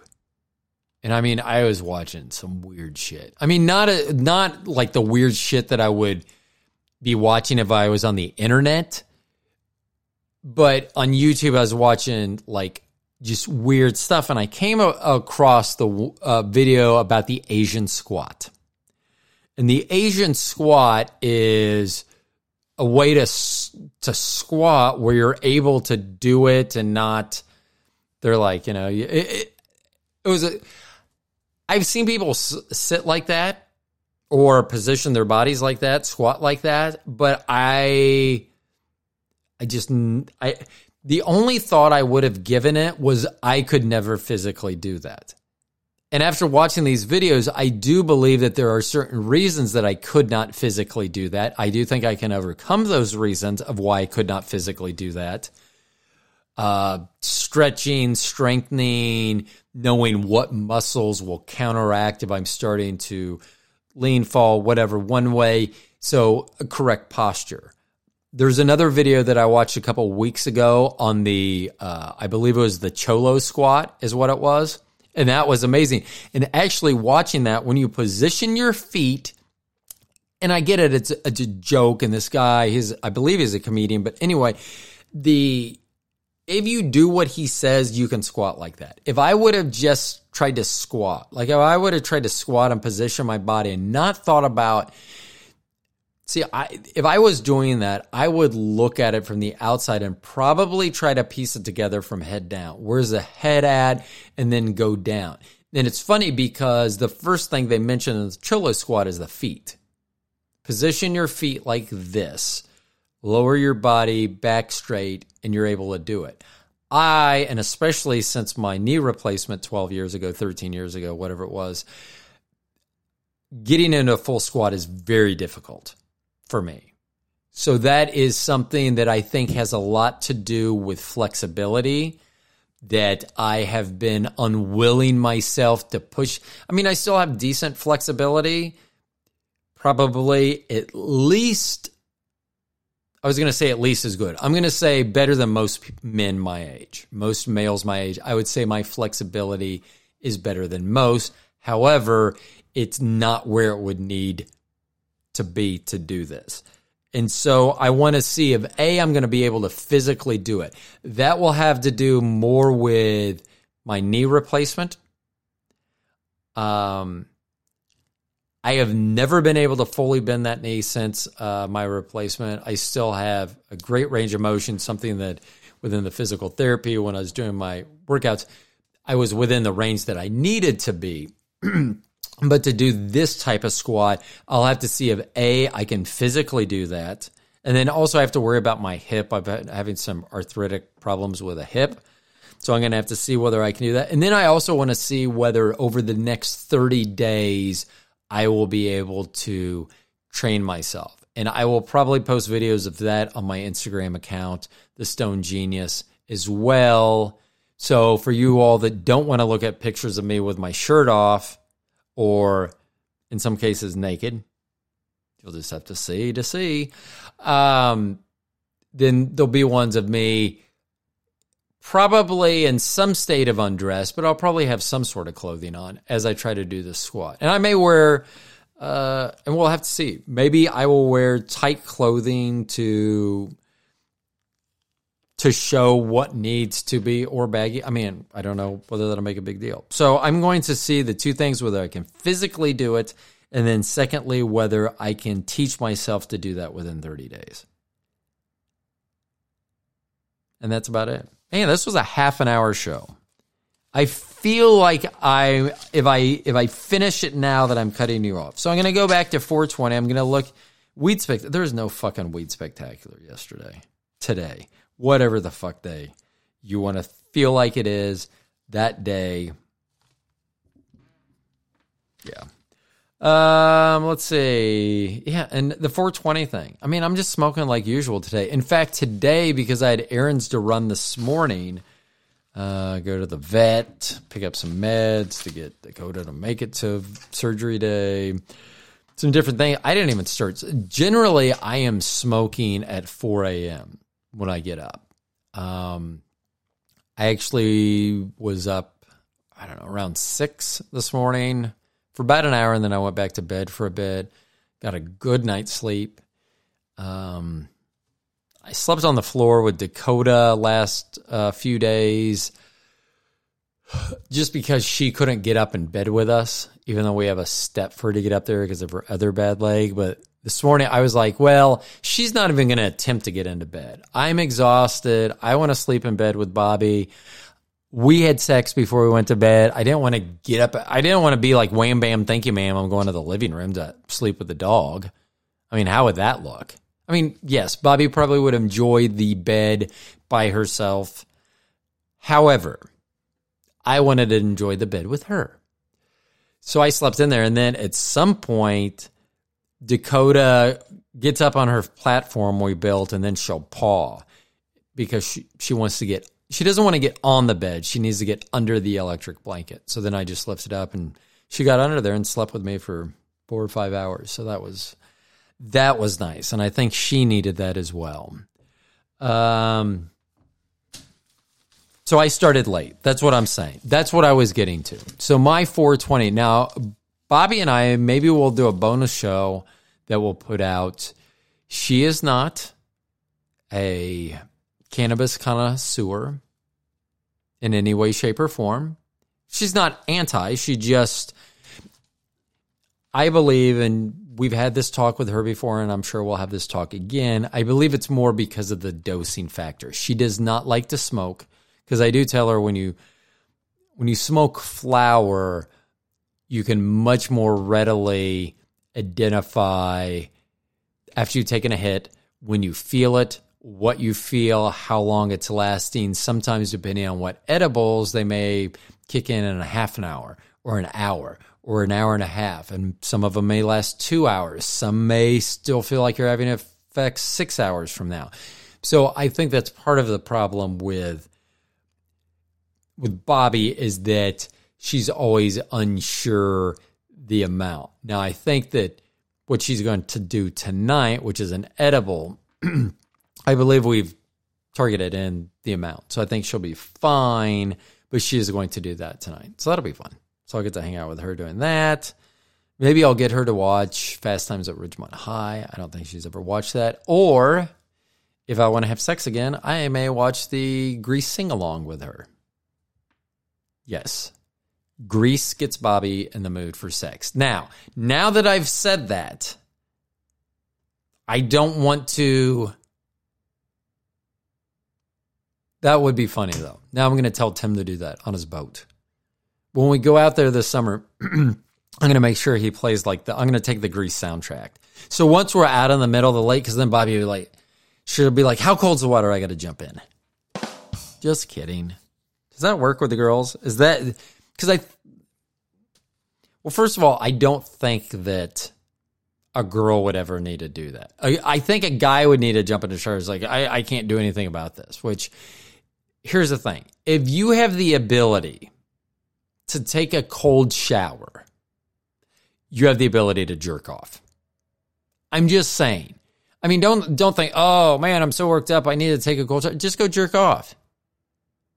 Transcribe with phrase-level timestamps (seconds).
[1.02, 3.34] And I mean, I was watching some weird shit.
[3.40, 6.24] I mean, not a, not like the weird shit that I would
[7.02, 9.02] be watching if I was on the internet,
[10.44, 12.81] but on YouTube I was watching like
[13.22, 18.50] just weird stuff, and I came a- across the uh, video about the Asian squat.
[19.56, 22.04] And the Asian squat is
[22.78, 23.26] a way to
[24.00, 27.42] to squat where you're able to do it and not.
[28.20, 29.58] They're like you know it, it,
[30.24, 30.61] it was a.
[31.68, 33.68] I've seen people sit like that
[34.30, 38.46] or position their bodies like that, squat like that, but I
[39.61, 39.90] I just
[40.40, 40.56] I
[41.04, 45.34] the only thought I would have given it was I could never physically do that.
[46.12, 49.94] And after watching these videos, I do believe that there are certain reasons that I
[49.94, 51.54] could not physically do that.
[51.58, 55.12] I do think I can overcome those reasons of why I could not physically do
[55.12, 55.48] that.
[56.54, 63.40] Uh, stretching, strengthening, knowing what muscles will counteract if I'm starting to
[63.94, 65.70] lean, fall, whatever, one way.
[65.98, 67.72] So, a correct posture.
[68.32, 72.56] There's another video that I watched a couple weeks ago on the, uh, I believe
[72.56, 74.80] it was the Cholo squat, is what it was
[75.14, 76.04] and that was amazing.
[76.32, 79.32] And actually watching that, when you position your feet,
[80.40, 82.02] and I get it, it's a, it's a joke.
[82.02, 84.54] And this guy, his, I believe he's a comedian, but anyway,
[85.12, 85.78] the,
[86.46, 89.00] if you do what he says, you can squat like that.
[89.04, 92.28] If I would have just tried to squat, like if I would have tried to
[92.28, 94.92] squat and position my body and not thought about
[96.26, 100.02] See, I, if I was doing that, I would look at it from the outside
[100.02, 102.76] and probably try to piece it together from head down.
[102.76, 104.06] Where's the head at?
[104.37, 105.38] And then go down.
[105.74, 109.28] And it's funny because the first thing they mention in the Cholo squat is the
[109.28, 109.76] feet.
[110.64, 112.62] Position your feet like this,
[113.22, 116.44] lower your body back straight, and you're able to do it.
[116.90, 121.50] I, and especially since my knee replacement 12 years ago, 13 years ago, whatever it
[121.50, 121.85] was,
[123.64, 125.96] getting into a full squat is very difficult
[126.48, 126.92] for me.
[127.50, 132.18] So that is something that I think has a lot to do with flexibility
[132.85, 136.40] that I have been unwilling myself to push.
[136.68, 138.76] I mean, I still have decent flexibility,
[139.74, 141.90] probably at least,
[143.22, 144.37] I was going to say at least as good.
[144.40, 148.18] I'm going to say better than most men my age, most males my age.
[148.24, 149.85] I would say my flexibility
[150.20, 151.33] is better than most.
[151.61, 152.35] However,
[152.74, 154.46] it's not where it would need
[155.34, 156.62] to be to do this.
[157.14, 160.38] And so I want to see if A, I'm going to be able to physically
[160.38, 160.74] do it.
[161.04, 163.42] That will have to do more with
[163.84, 164.96] my knee replacement.
[166.56, 167.26] Um,
[168.64, 172.62] I have never been able to fully bend that knee since uh, my replacement.
[172.64, 175.40] I still have a great range of motion, something that
[175.82, 178.46] within the physical therapy, when I was doing my workouts,
[179.04, 181.30] I was within the range that I needed to be.
[182.40, 186.04] But to do this type of squat, I'll have to see if A, I can
[186.04, 187.30] physically do that.
[187.64, 189.32] And then also I have to worry about my hip.
[189.32, 192.00] I've been having some arthritic problems with a hip.
[192.58, 194.11] So I'm going to have to see whether I can do that.
[194.11, 197.87] And then I also want to see whether over the next 30 days,
[198.30, 199.88] I will be able to
[200.32, 201.16] train myself.
[201.35, 206.04] And I will probably post videos of that on my Instagram account, The Stoned Genius,
[206.28, 207.38] as well.
[207.76, 210.72] So for you all that don't want to look at pictures of me with my
[210.72, 211.58] shirt off,
[212.16, 212.72] or
[213.31, 214.42] in some cases naked.
[215.42, 216.92] You'll just have to see to see.
[217.38, 218.20] Um,
[218.94, 220.62] then there'll be ones of me
[221.81, 226.01] probably in some state of undress, but I'll probably have some sort of clothing on
[226.09, 227.38] as I try to do this squat.
[227.40, 228.25] And I may wear,
[228.79, 230.20] uh, and we'll have to see.
[230.27, 233.51] Maybe I will wear tight clothing to
[235.42, 237.85] to show what needs to be or baggy.
[237.85, 239.85] I mean, I don't know whether that'll make a big deal.
[239.90, 243.12] So I'm going to see the two things whether I can physically do it
[243.50, 247.66] And then, secondly, whether I can teach myself to do that within 30 days.
[250.61, 251.28] And that's about it.
[251.50, 253.16] Man, this was a half an hour show.
[253.92, 258.38] I feel like I if I if I finish it now that I'm cutting you
[258.38, 258.59] off.
[258.59, 259.94] So I'm going to go back to 420.
[259.94, 260.46] I'm going to look
[260.94, 261.40] weed spec.
[261.40, 263.83] There's no fucking weed spectacular yesterday,
[264.20, 266.12] today, whatever the fuck day
[266.62, 268.28] you want to feel like it is
[268.70, 269.52] that day.
[272.24, 272.44] Yeah.
[273.20, 275.22] Um, let's see.
[275.26, 276.78] Yeah, and the 420 thing.
[276.83, 278.50] I mean, I'm just smoking like usual today.
[278.50, 281.83] In fact, today because I had errands to run this morning,
[282.55, 286.74] uh, go to the vet, pick up some meds to get Dakota to make it
[286.74, 288.35] to surgery day.
[289.16, 289.76] Some different thing.
[289.85, 290.62] I didn't even start.
[290.88, 293.98] Generally, I am smoking at 4 a.m.
[294.32, 295.14] when I get up.
[295.54, 296.22] Um,
[297.16, 299.04] I actually was up,
[299.56, 301.72] I don't know, around six this morning
[302.14, 304.32] for about an hour, and then I went back to bed for a bit.
[304.80, 306.20] Got a good night's sleep.
[306.98, 307.68] Um,
[308.64, 312.52] I slept on the floor with Dakota last uh, few days
[314.30, 317.46] just because she couldn't get up in bed with us, even though we have a
[317.46, 319.94] step for her to get up there because of her other bad leg.
[319.94, 323.46] But this morning I was like, well, she's not even going to attempt to get
[323.46, 324.02] into bed.
[324.12, 325.33] I'm exhausted.
[325.40, 327.11] I want to sleep in bed with Bobby.
[327.90, 329.72] We had sex before we went to bed.
[329.74, 330.74] I didn't want to get up.
[330.88, 332.76] I didn't want to be like, wham, bam, thank you, ma'am.
[332.76, 335.09] I'm going to the living room to sleep with the dog.
[335.70, 336.74] I mean, how would that look?
[337.09, 339.92] I mean, yes, Bobby probably would enjoy the bed
[340.28, 341.26] by herself.
[342.18, 342.81] However,
[343.85, 345.59] I wanted to enjoy the bed with her.
[346.61, 347.42] So I slept in there.
[347.42, 349.11] And then at some point,
[349.84, 350.82] Dakota
[351.18, 354.20] gets up on her platform we built and then she'll paw
[354.94, 357.84] because she, she wants to get, she doesn't want to get on the bed.
[357.84, 359.82] She needs to get under the electric blanket.
[359.86, 361.18] So then I just lifted up and
[361.48, 363.12] she got under there and slept with me for
[363.48, 364.30] four or five hours.
[364.30, 364.96] So that was
[365.60, 368.36] that was nice, and I think she needed that as well.
[369.20, 370.10] Um,
[372.04, 372.96] so I started late.
[373.02, 373.80] That's what I'm saying.
[373.84, 374.98] That's what I was getting to.
[375.18, 376.32] So my 420.
[376.32, 376.70] Now,
[377.32, 379.64] Bobby and I maybe we'll do a bonus show
[380.08, 381.14] that we'll put out.
[381.66, 382.74] She is not
[383.72, 384.38] a
[384.90, 386.42] cannabis connoisseur
[387.62, 388.98] in any way, shape, or form.
[389.48, 390.56] She's not anti.
[390.56, 391.32] She just,
[393.14, 396.50] I believe, and we've had this talk with her before, and I'm sure we'll have
[396.50, 397.48] this talk again.
[397.54, 399.90] I believe it's more because of the dosing factor.
[399.94, 401.46] She does not like to smoke
[401.86, 402.94] because I do tell her when you
[403.96, 405.66] when you smoke flower,
[406.52, 408.58] you can much more readily
[408.94, 410.20] identify
[411.16, 412.10] after you've taken a hit
[412.40, 416.12] when you feel it, what you feel, how long it's lasting.
[416.12, 418.68] Sometimes, depending on what edibles, they may
[419.08, 422.26] kick in in a half an hour or an hour or an hour and a
[422.26, 422.70] half.
[422.70, 424.66] And some of them may last two hours.
[424.66, 428.30] Some may still feel like you're having effects six hours from now.
[428.82, 431.26] So I think that's part of the problem with
[432.98, 434.48] with Bobby is that
[434.82, 436.76] she's always unsure
[437.26, 437.90] the amount.
[438.02, 439.00] Now I think that
[439.46, 442.40] what she's going to do tonight, which is an edible,
[443.46, 444.12] I believe we've
[444.74, 446.10] targeted in the amount.
[446.12, 447.76] So I think she'll be fine,
[448.10, 449.60] but she is going to do that tonight.
[449.60, 450.10] So that'll be fun.
[450.46, 452.12] So I'll get to hang out with her doing that.
[452.80, 455.64] Maybe I'll get her to watch Fast Times at Ridgemont High.
[455.70, 457.02] I don't think she's ever watched that.
[457.06, 457.68] Or
[458.48, 462.02] if I want to have sex again, I may watch the Grease sing along with
[462.02, 462.26] her.
[463.86, 464.32] Yes.
[465.07, 467.35] Grease gets Bobby in the mood for sex.
[467.35, 469.57] Now, now that I've said that,
[471.26, 472.72] I don't want to.
[475.81, 476.78] That would be funny though.
[476.92, 478.87] Now I'm going to tell Tim to do that on his boat
[479.72, 481.57] when we go out there this summer, I'm
[482.00, 484.70] going to make sure he plays like the, I'm going to take the Grease soundtrack.
[485.09, 487.24] So once we're out in the middle of the lake, because then Bobby will be
[487.24, 487.52] like,
[488.05, 489.33] she'll be like, how cold's the water?
[489.33, 490.00] I got to jump in.
[491.20, 491.94] Just kidding.
[492.50, 493.56] Does that work with the girls?
[493.62, 494.00] Is that,
[494.55, 494.81] because I,
[496.63, 498.71] well, first of all, I don't think that
[499.55, 501.13] a girl would ever need to do that.
[501.21, 503.29] I, I think a guy would need to jump into showers.
[503.29, 505.31] Like, I, I can't do anything about this, which
[506.23, 506.85] here's the thing.
[507.05, 508.71] If you have the ability
[509.69, 511.44] to take a cold shower,
[512.71, 514.23] you have the ability to jerk off.
[515.31, 516.15] I'm just saying.
[516.63, 519.38] I mean, don't don't think, oh man, I'm so worked up, I need to take
[519.38, 519.75] a cold shower.
[519.75, 520.75] Just go jerk off.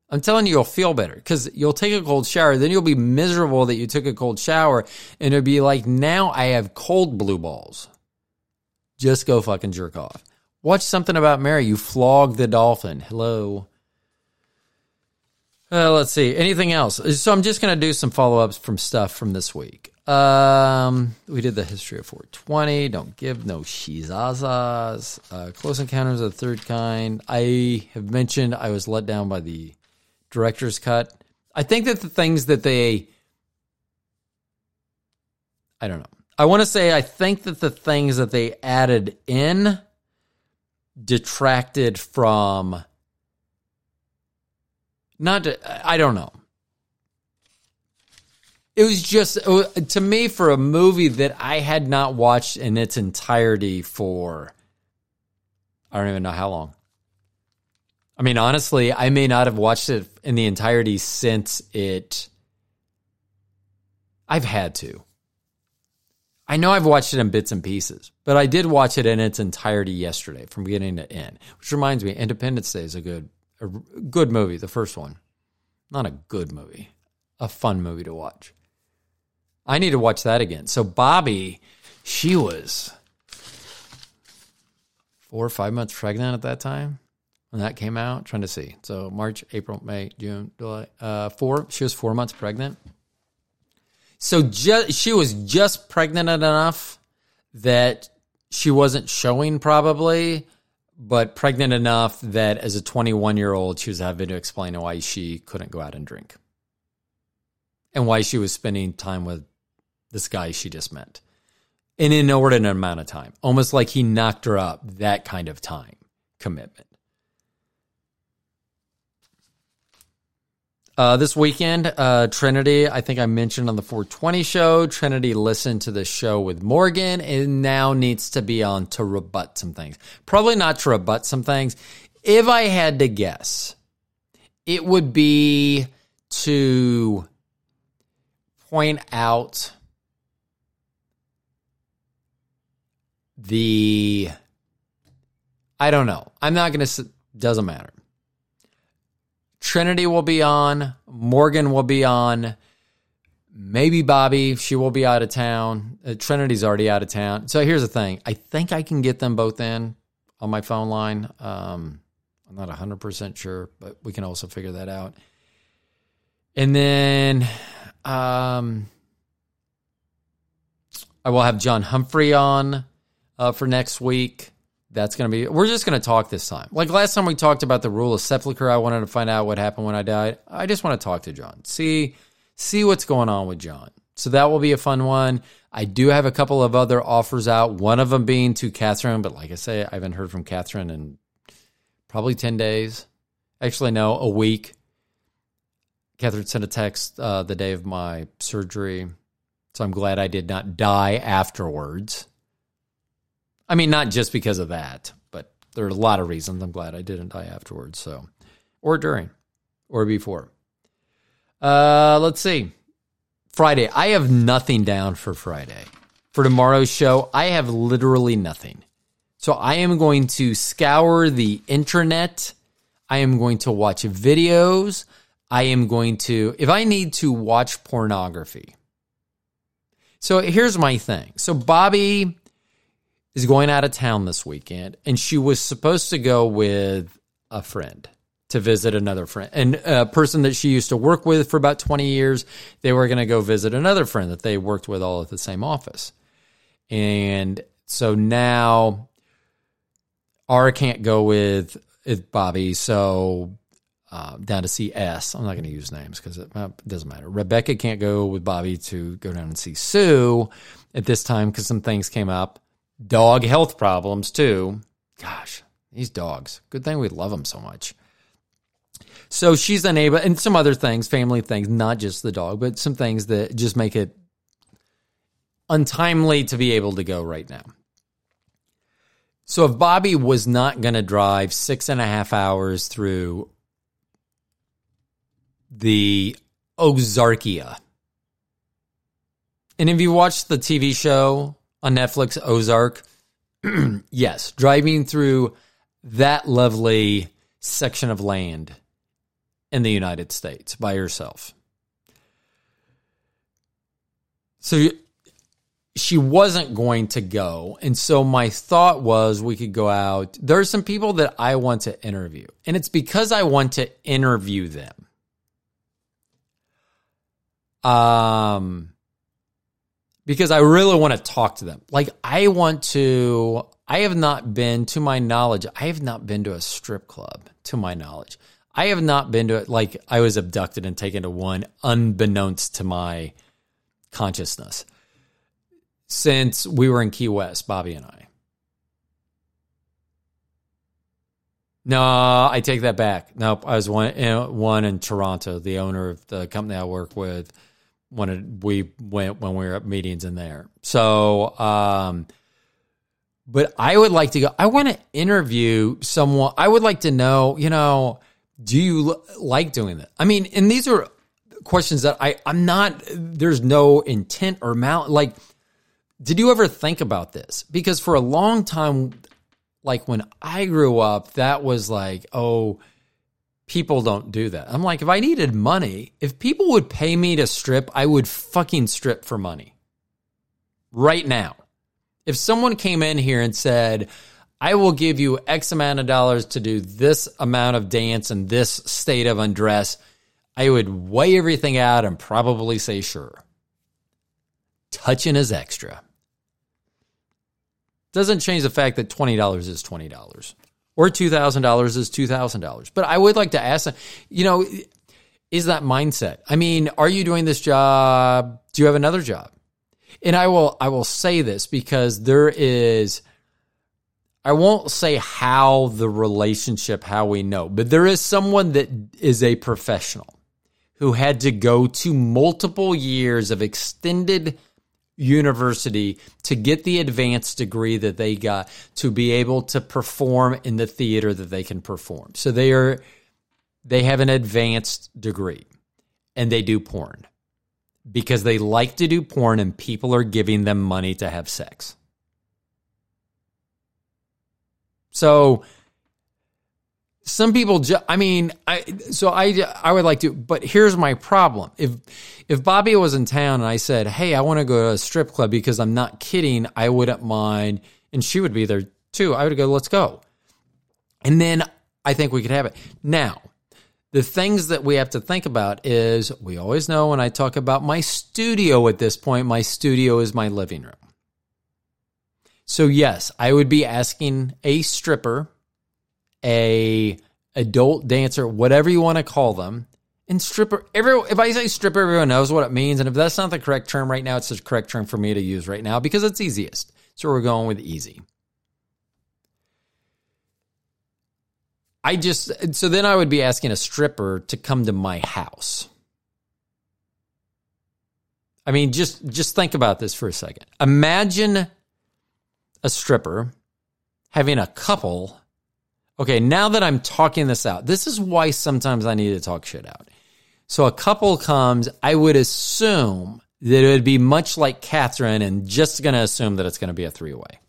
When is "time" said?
86.59-86.99, 108.91-109.23, 113.05-113.31, 115.61-115.95, 176.47-176.69, 177.13-177.25, 261.23-261.49, 368.63-369.11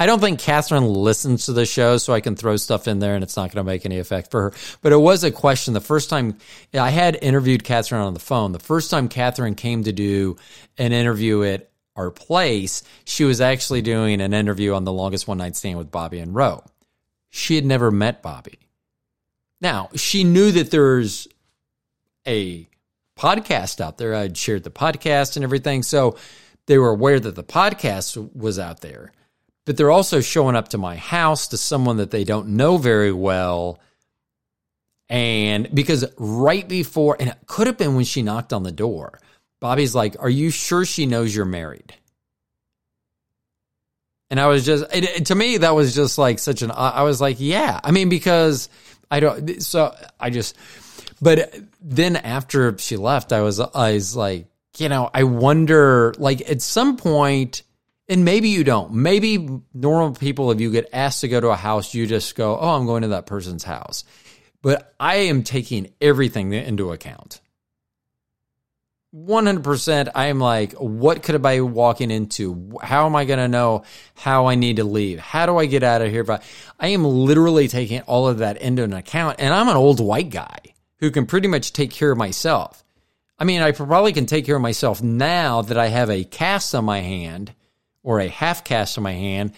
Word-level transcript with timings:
I 0.00 0.06
don't 0.06 0.20
think 0.20 0.38
Catherine 0.38 0.86
listens 0.86 1.46
to 1.46 1.52
the 1.52 1.66
show, 1.66 1.96
so 1.96 2.12
I 2.12 2.20
can 2.20 2.36
throw 2.36 2.56
stuff 2.56 2.86
in 2.86 3.00
there 3.00 3.16
and 3.16 3.24
it's 3.24 3.36
not 3.36 3.50
going 3.50 3.66
to 3.66 3.68
make 3.68 3.84
any 3.84 3.98
effect 3.98 4.30
for 4.30 4.42
her. 4.42 4.52
But 4.80 4.92
it 4.92 4.96
was 4.96 5.24
a 5.24 5.32
question 5.32 5.74
the 5.74 5.80
first 5.80 6.08
time 6.08 6.38
I 6.72 6.90
had 6.90 7.18
interviewed 7.20 7.64
Catherine 7.64 8.02
on 8.02 8.14
the 8.14 8.20
phone. 8.20 8.52
The 8.52 8.60
first 8.60 8.92
time 8.92 9.08
Catherine 9.08 9.56
came 9.56 9.82
to 9.84 9.92
do 9.92 10.36
an 10.78 10.92
interview 10.92 11.42
at 11.42 11.67
our 11.98 12.10
place, 12.10 12.82
she 13.04 13.24
was 13.24 13.40
actually 13.40 13.82
doing 13.82 14.20
an 14.20 14.32
interview 14.32 14.72
on 14.72 14.84
the 14.84 14.92
longest 14.92 15.26
one 15.26 15.38
night 15.38 15.56
stand 15.56 15.76
with 15.76 15.90
Bobby 15.90 16.20
and 16.20 16.34
Roe. 16.34 16.64
She 17.28 17.56
had 17.56 17.64
never 17.64 17.90
met 17.90 18.22
Bobby. 18.22 18.60
Now, 19.60 19.90
she 19.96 20.22
knew 20.22 20.52
that 20.52 20.70
there's 20.70 21.26
a 22.26 22.68
podcast 23.18 23.80
out 23.80 23.98
there. 23.98 24.14
I'd 24.14 24.36
shared 24.36 24.62
the 24.62 24.70
podcast 24.70 25.36
and 25.36 25.42
everything. 25.42 25.82
So 25.82 26.16
they 26.66 26.78
were 26.78 26.90
aware 26.90 27.18
that 27.18 27.34
the 27.34 27.44
podcast 27.44 28.34
was 28.34 28.58
out 28.58 28.80
there. 28.80 29.12
But 29.66 29.76
they're 29.76 29.90
also 29.90 30.20
showing 30.20 30.56
up 30.56 30.68
to 30.68 30.78
my 30.78 30.96
house 30.96 31.48
to 31.48 31.58
someone 31.58 31.96
that 31.96 32.12
they 32.12 32.24
don't 32.24 32.50
know 32.50 32.78
very 32.78 33.12
well. 33.12 33.80
And 35.10 35.68
because 35.74 36.04
right 36.16 36.66
before, 36.66 37.16
and 37.18 37.30
it 37.30 37.38
could 37.46 37.66
have 37.66 37.76
been 37.76 37.96
when 37.96 38.04
she 38.04 38.22
knocked 38.22 38.52
on 38.52 38.62
the 38.62 38.72
door, 38.72 39.18
Bobby's 39.60 39.94
like, 39.94 40.16
Are 40.20 40.30
you 40.30 40.50
sure 40.50 40.84
she 40.84 41.06
knows 41.06 41.34
you're 41.34 41.44
married? 41.44 41.94
And 44.30 44.38
I 44.38 44.46
was 44.46 44.64
just, 44.66 44.84
it, 44.94 45.04
it, 45.04 45.26
to 45.26 45.34
me, 45.34 45.58
that 45.58 45.74
was 45.74 45.94
just 45.94 46.18
like 46.18 46.38
such 46.38 46.62
an, 46.62 46.70
I 46.70 47.02
was 47.02 47.20
like, 47.20 47.36
yeah. 47.38 47.80
I 47.82 47.92
mean, 47.92 48.08
because 48.08 48.68
I 49.10 49.20
don't, 49.20 49.62
so 49.62 49.94
I 50.20 50.30
just, 50.30 50.56
but 51.22 51.54
then 51.80 52.16
after 52.16 52.76
she 52.78 52.96
left, 52.96 53.32
I 53.32 53.40
was, 53.40 53.58
I 53.58 53.92
was 53.92 54.14
like, 54.14 54.46
you 54.76 54.88
know, 54.88 55.08
I 55.12 55.24
wonder, 55.24 56.14
like 56.18 56.48
at 56.48 56.60
some 56.60 56.98
point, 56.98 57.62
and 58.08 58.24
maybe 58.24 58.50
you 58.50 58.64
don't, 58.64 58.92
maybe 58.92 59.48
normal 59.72 60.12
people, 60.12 60.50
if 60.50 60.60
you 60.60 60.70
get 60.70 60.90
asked 60.92 61.22
to 61.22 61.28
go 61.28 61.40
to 61.40 61.48
a 61.48 61.56
house, 61.56 61.94
you 61.94 62.06
just 62.06 62.34
go, 62.34 62.58
oh, 62.58 62.70
I'm 62.70 62.86
going 62.86 63.02
to 63.02 63.08
that 63.08 63.26
person's 63.26 63.64
house. 63.64 64.04
But 64.60 64.94
I 65.00 65.16
am 65.16 65.42
taking 65.42 65.92
everything 66.00 66.52
into 66.52 66.92
account. 66.92 67.40
100% 69.14 70.10
I 70.14 70.26
am 70.26 70.38
like, 70.38 70.72
what 70.74 71.22
could 71.22 71.34
I 71.34 71.56
be 71.56 71.60
walking 71.62 72.10
into? 72.10 72.78
How 72.82 73.06
am 73.06 73.16
I 73.16 73.24
going 73.24 73.38
to 73.38 73.48
know 73.48 73.84
how 74.14 74.46
I 74.46 74.54
need 74.54 74.76
to 74.76 74.84
leave? 74.84 75.18
How 75.18 75.46
do 75.46 75.56
I 75.56 75.66
get 75.66 75.82
out 75.82 76.02
of 76.02 76.10
here? 76.10 76.24
But 76.24 76.42
I 76.78 76.88
am 76.88 77.04
literally 77.04 77.68
taking 77.68 78.02
all 78.02 78.28
of 78.28 78.38
that 78.38 78.58
into 78.58 78.84
an 78.84 78.92
account. 78.92 79.36
And 79.38 79.54
I'm 79.54 79.68
an 79.68 79.76
old 79.76 80.00
white 80.00 80.30
guy 80.30 80.58
who 80.98 81.10
can 81.10 81.26
pretty 81.26 81.48
much 81.48 81.72
take 81.72 81.90
care 81.90 82.10
of 82.10 82.18
myself. 82.18 82.84
I 83.38 83.44
mean, 83.44 83.62
I 83.62 83.72
probably 83.72 84.12
can 84.12 84.26
take 84.26 84.44
care 84.44 84.56
of 84.56 84.62
myself 84.62 85.02
now 85.02 85.62
that 85.62 85.78
I 85.78 85.86
have 85.86 86.10
a 86.10 86.24
cast 86.24 86.74
on 86.74 86.84
my 86.84 87.00
hand 87.00 87.54
or 88.02 88.20
a 88.20 88.28
half 88.28 88.64
cast 88.64 88.98
on 88.98 89.04
my 89.04 89.12
hand 89.12 89.52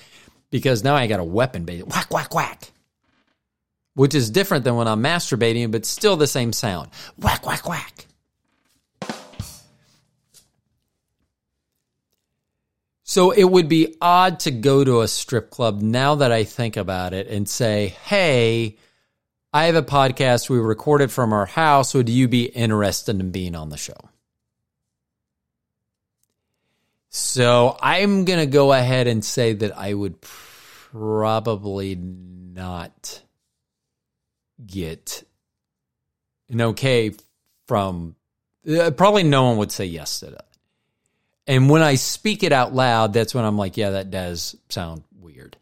because 0.51 0.85
now 0.85 0.95
I 0.95 1.07
got 1.07 1.21
a 1.21 1.25
weapon, 1.25 1.65
baby. 1.65 1.83
Whack, 1.83 2.13
whack, 2.13 2.35
whack. 2.35 2.71
Which 3.95 4.15
is 4.15 4.31
different 4.31 4.65
than 4.65 4.77
when 4.77 4.87
I'm 4.87 5.03
masturbating, 5.03 5.73
but 5.73 5.87
still 5.87 6.17
the 6.17 6.27
same 6.27 6.53
sound. 6.53 6.91
Whack, 7.17 7.45
whack, 7.45 7.69
whack. 7.69 8.07
So 13.11 13.33
it 13.33 13.43
would 13.43 13.69
be 13.69 13.97
odd 14.01 14.39
to 14.41 14.53
go 14.53 14.85
to 14.85 15.01
a 15.01 15.09
strip 15.09 15.51
club 15.51 15.83
now 15.83 16.15
that 16.15 16.31
I 16.31 16.45
think 16.45 16.77
about 16.77 17.13
it 17.13 17.27
and 17.27 17.49
say, 17.49 17.89
hey, 18.05 18.77
I 19.53 19.65
have 19.65 19.75
a 19.75 19.83
podcast. 19.83 20.49
We 20.49 20.59
recorded 20.59 21.11
from 21.11 21.33
our 21.33 21.47
house. 21.47 21.93
Would 21.93 22.09
you 22.09 22.29
be 22.29 22.45
interested 22.45 23.19
in 23.19 23.33
being 23.33 23.57
on 23.57 23.69
the 23.69 23.77
show? 23.77 23.97
So 27.09 27.77
I'm 27.83 28.27
going 28.27 28.39
to 28.39 28.47
go 28.47 28.73
ahead 28.73 29.09
and 29.09 29.25
say 29.25 29.55
that 29.55 29.77
I 29.77 29.93
would 29.93 30.21
probably 30.21 31.97
not 31.97 33.23
get 34.65 35.25
an 36.49 36.61
okay 36.61 37.11
from 37.67 38.15
uh, 38.71 38.93
probably 38.93 39.25
no 39.25 39.47
one 39.47 39.57
would 39.57 39.73
say 39.73 39.87
yes 39.87 40.21
to 40.21 40.27
that. 40.27 40.50
And 41.47 41.69
when 41.69 41.83
I 41.83 41.95
speak 41.95 42.43
it 42.43 42.53
out 42.53 42.75
loud, 42.75 43.13
that's 43.13 43.35
when 43.35 43.45
I'm 43.45 43.59
like, 43.59 43.77
yeah, 43.77 43.91
that 43.91 44.11
does 44.11 44.57
sound 44.69 45.03
weird. 45.19 45.57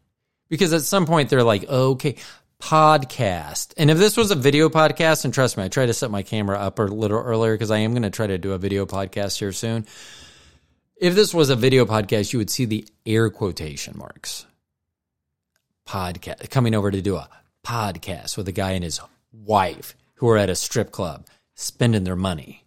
Because 0.49 0.73
at 0.73 0.81
some 0.81 1.05
point 1.05 1.29
they're 1.29 1.43
like, 1.43 1.67
okay, 1.67 2.15
podcast. 2.61 3.73
And 3.77 3.89
if 3.89 3.97
this 3.97 4.17
was 4.17 4.31
a 4.31 4.35
video 4.35 4.69
podcast, 4.69 5.25
and 5.25 5.33
trust 5.33 5.57
me, 5.57 5.63
I 5.63 5.69
tried 5.69 5.87
to 5.87 5.93
set 5.93 6.11
my 6.11 6.23
camera 6.23 6.57
up 6.57 6.79
a 6.79 6.83
little 6.83 7.19
earlier 7.19 7.53
because 7.53 7.71
I 7.71 7.79
am 7.79 7.91
going 7.91 8.03
to 8.03 8.09
try 8.09 8.27
to 8.27 8.37
do 8.37 8.53
a 8.53 8.57
video 8.57 8.85
podcast 8.85 9.39
here 9.39 9.51
soon. 9.51 9.85
If 10.97 11.15
this 11.15 11.33
was 11.33 11.49
a 11.49 11.55
video 11.55 11.85
podcast, 11.85 12.33
you 12.33 12.39
would 12.39 12.49
see 12.49 12.65
the 12.65 12.87
air 13.05 13.29
quotation 13.29 13.97
marks. 13.97 14.45
Podcast 15.87 16.49
coming 16.49 16.75
over 16.75 16.91
to 16.91 17.01
do 17.01 17.15
a 17.15 17.29
podcast 17.65 18.37
with 18.37 18.47
a 18.47 18.51
guy 18.51 18.71
and 18.71 18.83
his 18.83 18.99
wife 19.31 19.95
who 20.15 20.27
are 20.29 20.37
at 20.37 20.49
a 20.49 20.55
strip 20.55 20.91
club 20.91 21.25
spending 21.55 22.03
their 22.03 22.15
money. 22.15 22.65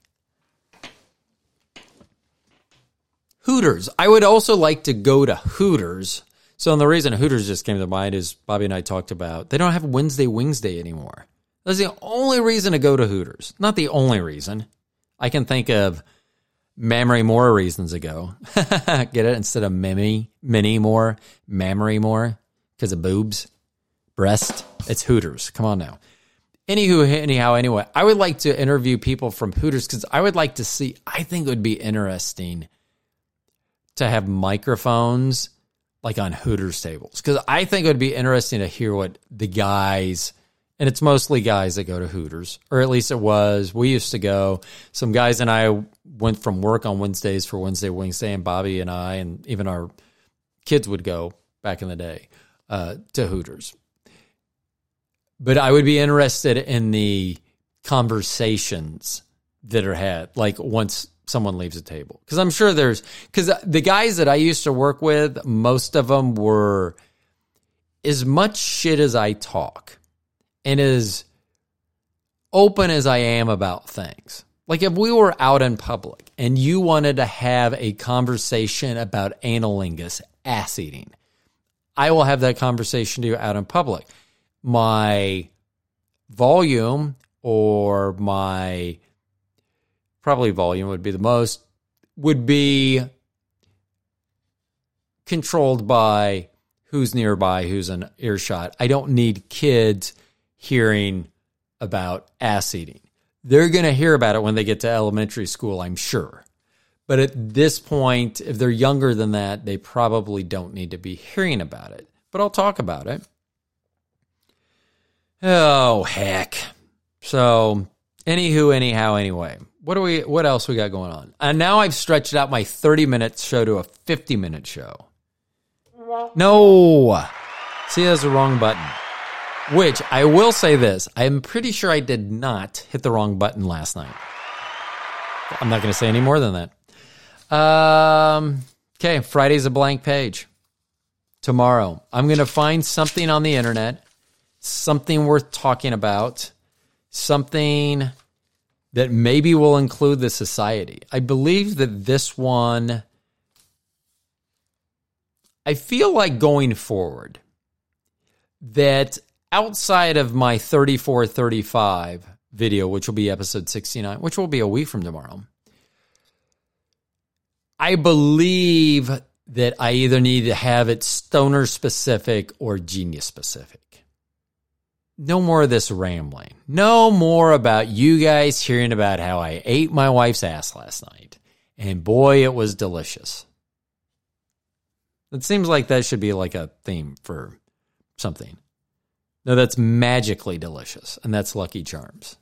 Hooters. 3.42 3.88
I 3.98 4.06
would 4.08 4.24
also 4.24 4.56
like 4.56 4.84
to 4.84 4.92
go 4.92 5.26
to 5.26 5.34
Hooters. 5.34 6.22
So, 6.56 6.72
and 6.72 6.80
the 6.80 6.86
reason 6.86 7.12
Hooters 7.12 7.46
just 7.46 7.64
came 7.64 7.78
to 7.78 7.86
mind 7.86 8.14
is 8.14 8.34
Bobby 8.34 8.66
and 8.66 8.74
I 8.74 8.82
talked 8.82 9.10
about 9.10 9.50
they 9.50 9.58
don't 9.58 9.72
have 9.72 9.84
Wednesday 9.84 10.26
Wings 10.26 10.60
Day 10.60 10.78
anymore. 10.78 11.26
That's 11.64 11.78
the 11.78 11.94
only 12.00 12.40
reason 12.40 12.72
to 12.72 12.78
go 12.78 12.96
to 12.96 13.06
Hooters. 13.06 13.54
Not 13.58 13.76
the 13.76 13.88
only 13.88 14.20
reason. 14.20 14.66
I 15.18 15.28
can 15.28 15.44
think 15.44 15.70
of 15.70 16.02
memory 16.76 17.22
more 17.22 17.52
reasons 17.52 17.92
ago. 17.92 18.34
Get 18.54 19.16
it? 19.16 19.36
Instead 19.36 19.62
of 19.62 19.72
mini, 19.72 20.30
mini 20.42 20.78
more, 20.78 21.16
memory 21.46 21.98
more 21.98 22.38
because 22.76 22.92
of 22.92 23.02
boobs, 23.02 23.48
breast. 24.16 24.64
It's 24.88 25.02
Hooters. 25.02 25.50
Come 25.50 25.66
on 25.66 25.78
now. 25.78 25.98
Anywho, 26.68 27.08
anyhow, 27.08 27.54
anyway, 27.54 27.86
I 27.94 28.04
would 28.04 28.16
like 28.16 28.40
to 28.40 28.60
interview 28.60 28.98
people 28.98 29.30
from 29.30 29.52
Hooters 29.52 29.86
because 29.86 30.04
I 30.10 30.20
would 30.20 30.36
like 30.36 30.56
to 30.56 30.64
see. 30.64 30.96
I 31.06 31.24
think 31.24 31.46
it 31.46 31.50
would 31.50 31.62
be 31.62 31.74
interesting 31.74 32.68
to 33.96 34.08
have 34.08 34.28
microphones 34.28 35.50
like 36.02 36.18
on 36.18 36.32
Hooters 36.32 36.80
tables 36.80 37.20
because 37.20 37.42
I 37.46 37.64
think 37.64 37.84
it 37.84 37.88
would 37.88 37.98
be 37.98 38.14
interesting 38.14 38.60
to 38.60 38.66
hear 38.66 38.94
what 38.94 39.18
the 39.30 39.46
guys 39.46 40.32
and 40.82 40.88
it's 40.88 41.00
mostly 41.00 41.42
guys 41.42 41.76
that 41.76 41.84
go 41.84 42.00
to 42.00 42.08
Hooters, 42.08 42.58
or 42.68 42.80
at 42.80 42.88
least 42.88 43.12
it 43.12 43.20
was. 43.20 43.72
We 43.72 43.90
used 43.90 44.10
to 44.10 44.18
go. 44.18 44.62
Some 44.90 45.12
guys 45.12 45.40
and 45.40 45.48
I 45.48 45.84
went 46.04 46.42
from 46.42 46.60
work 46.60 46.86
on 46.86 46.98
Wednesdays 46.98 47.46
for 47.46 47.56
Wednesday 47.60 47.88
Wednesday, 47.88 48.32
and 48.32 48.42
Bobby 48.42 48.80
and 48.80 48.90
I, 48.90 49.14
and 49.14 49.46
even 49.46 49.68
our 49.68 49.90
kids 50.64 50.88
would 50.88 51.04
go 51.04 51.34
back 51.62 51.82
in 51.82 51.88
the 51.88 51.94
day 51.94 52.28
uh, 52.68 52.96
to 53.12 53.28
Hooters. 53.28 53.76
But 55.38 55.56
I 55.56 55.70
would 55.70 55.84
be 55.84 56.00
interested 56.00 56.56
in 56.56 56.90
the 56.90 57.38
conversations 57.84 59.22
that 59.68 59.86
are 59.86 59.94
had, 59.94 60.36
like 60.36 60.58
once 60.58 61.06
someone 61.26 61.58
leaves 61.58 61.76
a 61.76 61.82
table. 61.82 62.20
Because 62.24 62.38
I'm 62.38 62.50
sure 62.50 62.72
there's, 62.72 63.02
because 63.26 63.50
the 63.64 63.80
guys 63.80 64.18
that 64.18 64.28
I 64.28 64.36
used 64.36 64.64
to 64.64 64.72
work 64.72 65.02
with, 65.02 65.44
most 65.44 65.96
of 65.96 66.08
them 66.08 66.34
were 66.34 66.96
as 68.04 68.24
much 68.24 68.56
shit 68.56 69.00
as 69.00 69.14
I 69.14 69.32
talk 69.32 69.98
and 70.64 70.80
as 70.80 71.24
open 72.52 72.90
as 72.90 73.06
I 73.06 73.18
am 73.18 73.48
about 73.48 73.88
things. 73.88 74.44
Like 74.66 74.82
if 74.82 74.92
we 74.92 75.12
were 75.12 75.34
out 75.40 75.62
in 75.62 75.76
public 75.76 76.30
and 76.38 76.58
you 76.58 76.80
wanted 76.80 77.16
to 77.16 77.26
have 77.26 77.74
a 77.74 77.92
conversation 77.92 78.96
about 78.96 79.40
anilingus, 79.42 80.20
ass 80.44 80.78
eating, 80.78 81.10
I 81.96 82.10
will 82.10 82.24
have 82.24 82.40
that 82.40 82.58
conversation 82.58 83.22
to 83.22 83.28
you 83.28 83.36
out 83.36 83.56
in 83.56 83.64
public. 83.64 84.06
My 84.62 85.48
volume 86.30 87.16
or 87.42 88.12
my 88.14 88.98
probably 90.22 90.50
volume 90.50 90.88
would 90.88 91.02
be 91.02 91.10
the 91.10 91.18
most, 91.18 91.62
would 92.16 92.46
be 92.46 93.02
controlled 95.26 95.86
by 95.86 96.48
who's 96.86 97.14
nearby, 97.14 97.66
who's 97.66 97.88
an 97.88 98.08
earshot. 98.18 98.76
I 98.78 98.86
don't 98.86 99.10
need 99.10 99.48
kids 99.48 100.14
hearing 100.56 101.28
about 101.80 102.28
ass 102.40 102.74
eating. 102.74 103.00
They're 103.44 103.70
going 103.70 103.84
to 103.84 103.92
hear 103.92 104.14
about 104.14 104.36
it 104.36 104.42
when 104.42 104.54
they 104.54 104.62
get 104.62 104.80
to 104.80 104.88
elementary 104.88 105.46
school, 105.46 105.80
I'm 105.80 105.96
sure. 105.96 106.44
But 107.08 107.18
at 107.18 107.54
this 107.54 107.80
point, 107.80 108.40
if 108.40 108.58
they're 108.58 108.70
younger 108.70 109.14
than 109.14 109.32
that, 109.32 109.64
they 109.64 109.76
probably 109.76 110.44
don't 110.44 110.74
need 110.74 110.92
to 110.92 110.98
be 110.98 111.16
hearing 111.16 111.60
about 111.60 111.90
it. 111.90 112.08
But 112.30 112.40
I'll 112.40 112.50
talk 112.50 112.78
about 112.78 113.08
it. 113.08 113.22
Oh, 115.42 116.04
heck. 116.04 116.56
So, 117.20 117.88
anywho, 118.26 118.74
anyhow, 118.74 119.16
anyway, 119.16 119.58
what 119.82 119.94
do 119.94 120.00
we 120.02 120.20
what 120.20 120.46
else 120.46 120.68
we 120.68 120.76
got 120.76 120.90
going 120.90 121.12
on? 121.12 121.34
And 121.40 121.58
now 121.58 121.80
I've 121.80 121.94
stretched 121.94 122.34
out 122.34 122.50
my 122.50 122.64
30 122.64 123.06
minute 123.06 123.38
show 123.38 123.64
to 123.64 123.78
a 123.78 123.84
50 123.84 124.36
minute 124.36 124.66
show. 124.66 125.06
No. 126.34 127.24
See, 127.88 128.04
that's 128.04 128.22
the 128.22 128.30
wrong 128.30 128.58
button. 128.58 128.82
Which 129.72 130.02
I 130.10 130.24
will 130.24 130.52
say 130.52 130.76
this, 130.76 131.08
I'm 131.16 131.40
pretty 131.40 131.72
sure 131.72 131.90
I 131.90 132.00
did 132.00 132.30
not 132.30 132.78
hit 132.90 133.02
the 133.02 133.10
wrong 133.10 133.38
button 133.38 133.64
last 133.64 133.96
night. 133.96 134.14
I'm 135.60 135.68
not 135.68 135.82
going 135.82 135.92
to 135.92 135.98
say 135.98 136.08
any 136.08 136.20
more 136.20 136.40
than 136.40 136.70
that. 137.50 137.54
Um, 137.54 138.60
okay, 138.98 139.20
Friday's 139.20 139.66
a 139.66 139.70
blank 139.70 140.02
page. 140.02 140.48
Tomorrow, 141.42 142.02
I'm 142.12 142.26
going 142.26 142.38
to 142.38 142.46
find 142.46 142.84
something 142.84 143.28
on 143.28 143.42
the 143.42 143.54
internet, 143.54 144.04
something 144.60 145.26
worth 145.26 145.50
talking 145.50 145.92
about, 145.92 146.50
something 147.10 148.10
that 148.92 149.10
maybe 149.10 149.54
will 149.54 149.78
include 149.78 150.20
the 150.20 150.30
society. 150.30 151.02
I 151.10 151.20
believe 151.20 151.76
that 151.76 152.04
this 152.04 152.36
one, 152.36 153.02
I 155.64 155.74
feel 155.74 156.12
like 156.12 156.38
going 156.38 156.74
forward, 156.74 157.38
that 158.60 159.18
outside 159.50 160.16
of 160.16 160.34
my 160.34 160.58
34 160.58 161.26
35 161.26 162.26
video, 162.52 162.86
which 162.86 163.08
will 163.08 163.14
be 163.14 163.30
episode 163.30 163.68
69, 163.68 164.18
which 164.18 164.36
will 164.36 164.46
be 164.46 164.60
a 164.60 164.68
week 164.68 164.88
from 164.88 165.02
tomorrow, 165.02 165.42
I 167.78 167.96
believe 167.96 169.10
that 169.48 169.74
I 169.80 169.92
either 169.92 170.20
need 170.20 170.42
to 170.42 170.54
have 170.54 170.88
it 170.88 171.02
stoner 171.02 171.66
specific 171.66 172.52
or 172.58 172.78
genius 172.78 173.24
specific 173.24 173.81
no 175.22 175.40
more 175.40 175.62
of 175.62 175.70
this 175.70 175.90
rambling. 175.90 176.52
No 176.66 177.10
more 177.10 177.52
about 177.52 177.86
you 177.86 178.18
guys 178.18 178.60
hearing 178.60 178.92
about 178.92 179.20
how 179.20 179.38
I 179.38 179.62
ate 179.64 179.92
my 179.92 180.10
wife's 180.10 180.42
ass 180.42 180.74
last 180.74 181.04
night. 181.12 181.38
And 181.78 182.02
boy, 182.02 182.44
it 182.44 182.52
was 182.52 182.74
delicious. 182.74 183.46
It 185.30 185.44
seems 185.44 185.68
like 185.68 185.88
that 185.88 186.04
should 186.04 186.20
be 186.20 186.32
like 186.32 186.54
a 186.54 186.70
theme 186.82 187.14
for 187.22 187.56
something. 188.18 188.56
No, 189.44 189.54
that's 189.54 189.78
magically 189.78 190.58
delicious, 190.58 191.18
and 191.24 191.32
that's 191.32 191.56
Lucky 191.56 191.82
Charms. 191.82 192.36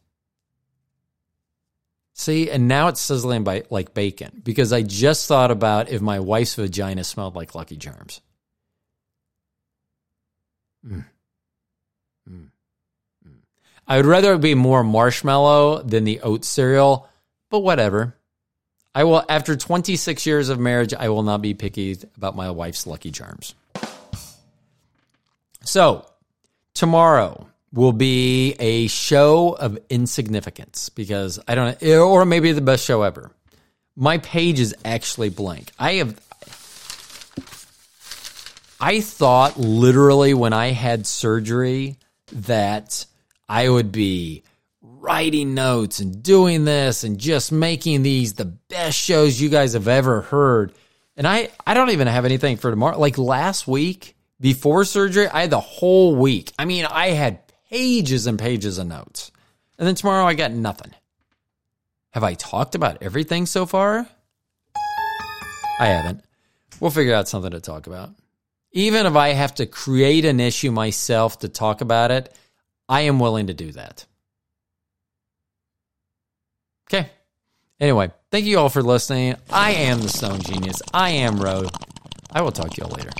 See, 2.14 2.50
and 2.50 2.66
now 2.66 2.88
it's 2.88 3.00
sizzling 3.00 3.44
by, 3.44 3.62
like 3.70 3.94
bacon 3.94 4.42
because 4.44 4.72
I 4.72 4.82
just 4.82 5.26
thought 5.26 5.50
about 5.50 5.88
if 5.90 6.02
my 6.02 6.20
wife's 6.20 6.54
vagina 6.54 7.04
smelled 7.04 7.36
like 7.36 7.54
Lucky 7.54 7.76
Charms. 7.76 8.20
Mm. 10.86 11.04
I 13.90 13.96
would 13.96 14.06
rather 14.06 14.34
it 14.34 14.40
be 14.40 14.54
more 14.54 14.84
marshmallow 14.84 15.82
than 15.82 16.04
the 16.04 16.20
oat 16.20 16.44
cereal, 16.44 17.08
but 17.50 17.58
whatever. 17.58 18.14
I 18.94 19.02
will, 19.02 19.24
after 19.28 19.56
26 19.56 20.26
years 20.26 20.48
of 20.48 20.60
marriage, 20.60 20.94
I 20.94 21.08
will 21.08 21.24
not 21.24 21.42
be 21.42 21.54
picky 21.54 21.98
about 22.16 22.36
my 22.36 22.52
wife's 22.52 22.86
Lucky 22.86 23.10
Charms. 23.10 23.56
So, 25.64 26.06
tomorrow 26.72 27.48
will 27.72 27.92
be 27.92 28.52
a 28.60 28.86
show 28.86 29.56
of 29.56 29.76
insignificance 29.90 30.88
because 30.88 31.40
I 31.48 31.56
don't 31.56 31.82
know, 31.82 32.08
or 32.08 32.24
maybe 32.24 32.52
the 32.52 32.60
best 32.60 32.84
show 32.84 33.02
ever. 33.02 33.32
My 33.96 34.18
page 34.18 34.60
is 34.60 34.72
actually 34.84 35.30
blank. 35.30 35.72
I 35.80 35.94
have, 35.94 36.20
I 38.80 39.00
thought 39.00 39.58
literally 39.58 40.32
when 40.32 40.52
I 40.52 40.68
had 40.68 41.08
surgery 41.08 41.96
that 42.32 43.06
I 43.50 43.68
would 43.68 43.90
be 43.90 44.44
writing 44.80 45.54
notes 45.54 45.98
and 45.98 46.22
doing 46.22 46.64
this 46.64 47.02
and 47.02 47.18
just 47.18 47.50
making 47.50 48.04
these 48.04 48.34
the 48.34 48.44
best 48.44 48.96
shows 48.96 49.40
you 49.40 49.48
guys 49.48 49.72
have 49.72 49.88
ever 49.88 50.20
heard. 50.20 50.72
And 51.16 51.26
I, 51.26 51.48
I 51.66 51.74
don't 51.74 51.90
even 51.90 52.06
have 52.06 52.24
anything 52.24 52.58
for 52.58 52.70
tomorrow. 52.70 52.96
Like 52.96 53.18
last 53.18 53.66
week 53.66 54.14
before 54.40 54.84
surgery, 54.84 55.26
I 55.26 55.40
had 55.40 55.50
the 55.50 55.58
whole 55.58 56.14
week. 56.14 56.52
I 56.60 56.64
mean, 56.64 56.84
I 56.84 57.08
had 57.08 57.40
pages 57.68 58.28
and 58.28 58.38
pages 58.38 58.78
of 58.78 58.86
notes. 58.86 59.32
And 59.80 59.88
then 59.88 59.96
tomorrow 59.96 60.26
I 60.26 60.34
got 60.34 60.52
nothing. 60.52 60.94
Have 62.10 62.22
I 62.22 62.34
talked 62.34 62.76
about 62.76 63.02
everything 63.02 63.46
so 63.46 63.66
far? 63.66 64.06
I 65.80 65.86
haven't. 65.86 66.22
We'll 66.78 66.92
figure 66.92 67.14
out 67.14 67.26
something 67.26 67.50
to 67.50 67.60
talk 67.60 67.88
about. 67.88 68.10
Even 68.70 69.06
if 69.06 69.16
I 69.16 69.30
have 69.30 69.56
to 69.56 69.66
create 69.66 70.24
an 70.24 70.38
issue 70.38 70.70
myself 70.70 71.40
to 71.40 71.48
talk 71.48 71.80
about 71.80 72.12
it, 72.12 72.32
I 72.90 73.02
am 73.02 73.20
willing 73.20 73.46
to 73.46 73.54
do 73.54 73.70
that. 73.72 74.04
Okay. 76.88 77.08
Anyway, 77.78 78.10
thank 78.32 78.46
you 78.46 78.58
all 78.58 78.68
for 78.68 78.82
listening. 78.82 79.36
I 79.48 79.70
am 79.70 80.00
the 80.00 80.08
Stoned 80.08 80.44
Genius. 80.44 80.82
I 80.92 81.10
am 81.10 81.38
Ro. 81.40 81.68
I 82.32 82.42
will 82.42 82.50
talk 82.50 82.70
to 82.70 82.76
you 82.78 82.84
all 82.84 82.90
later. 82.90 83.10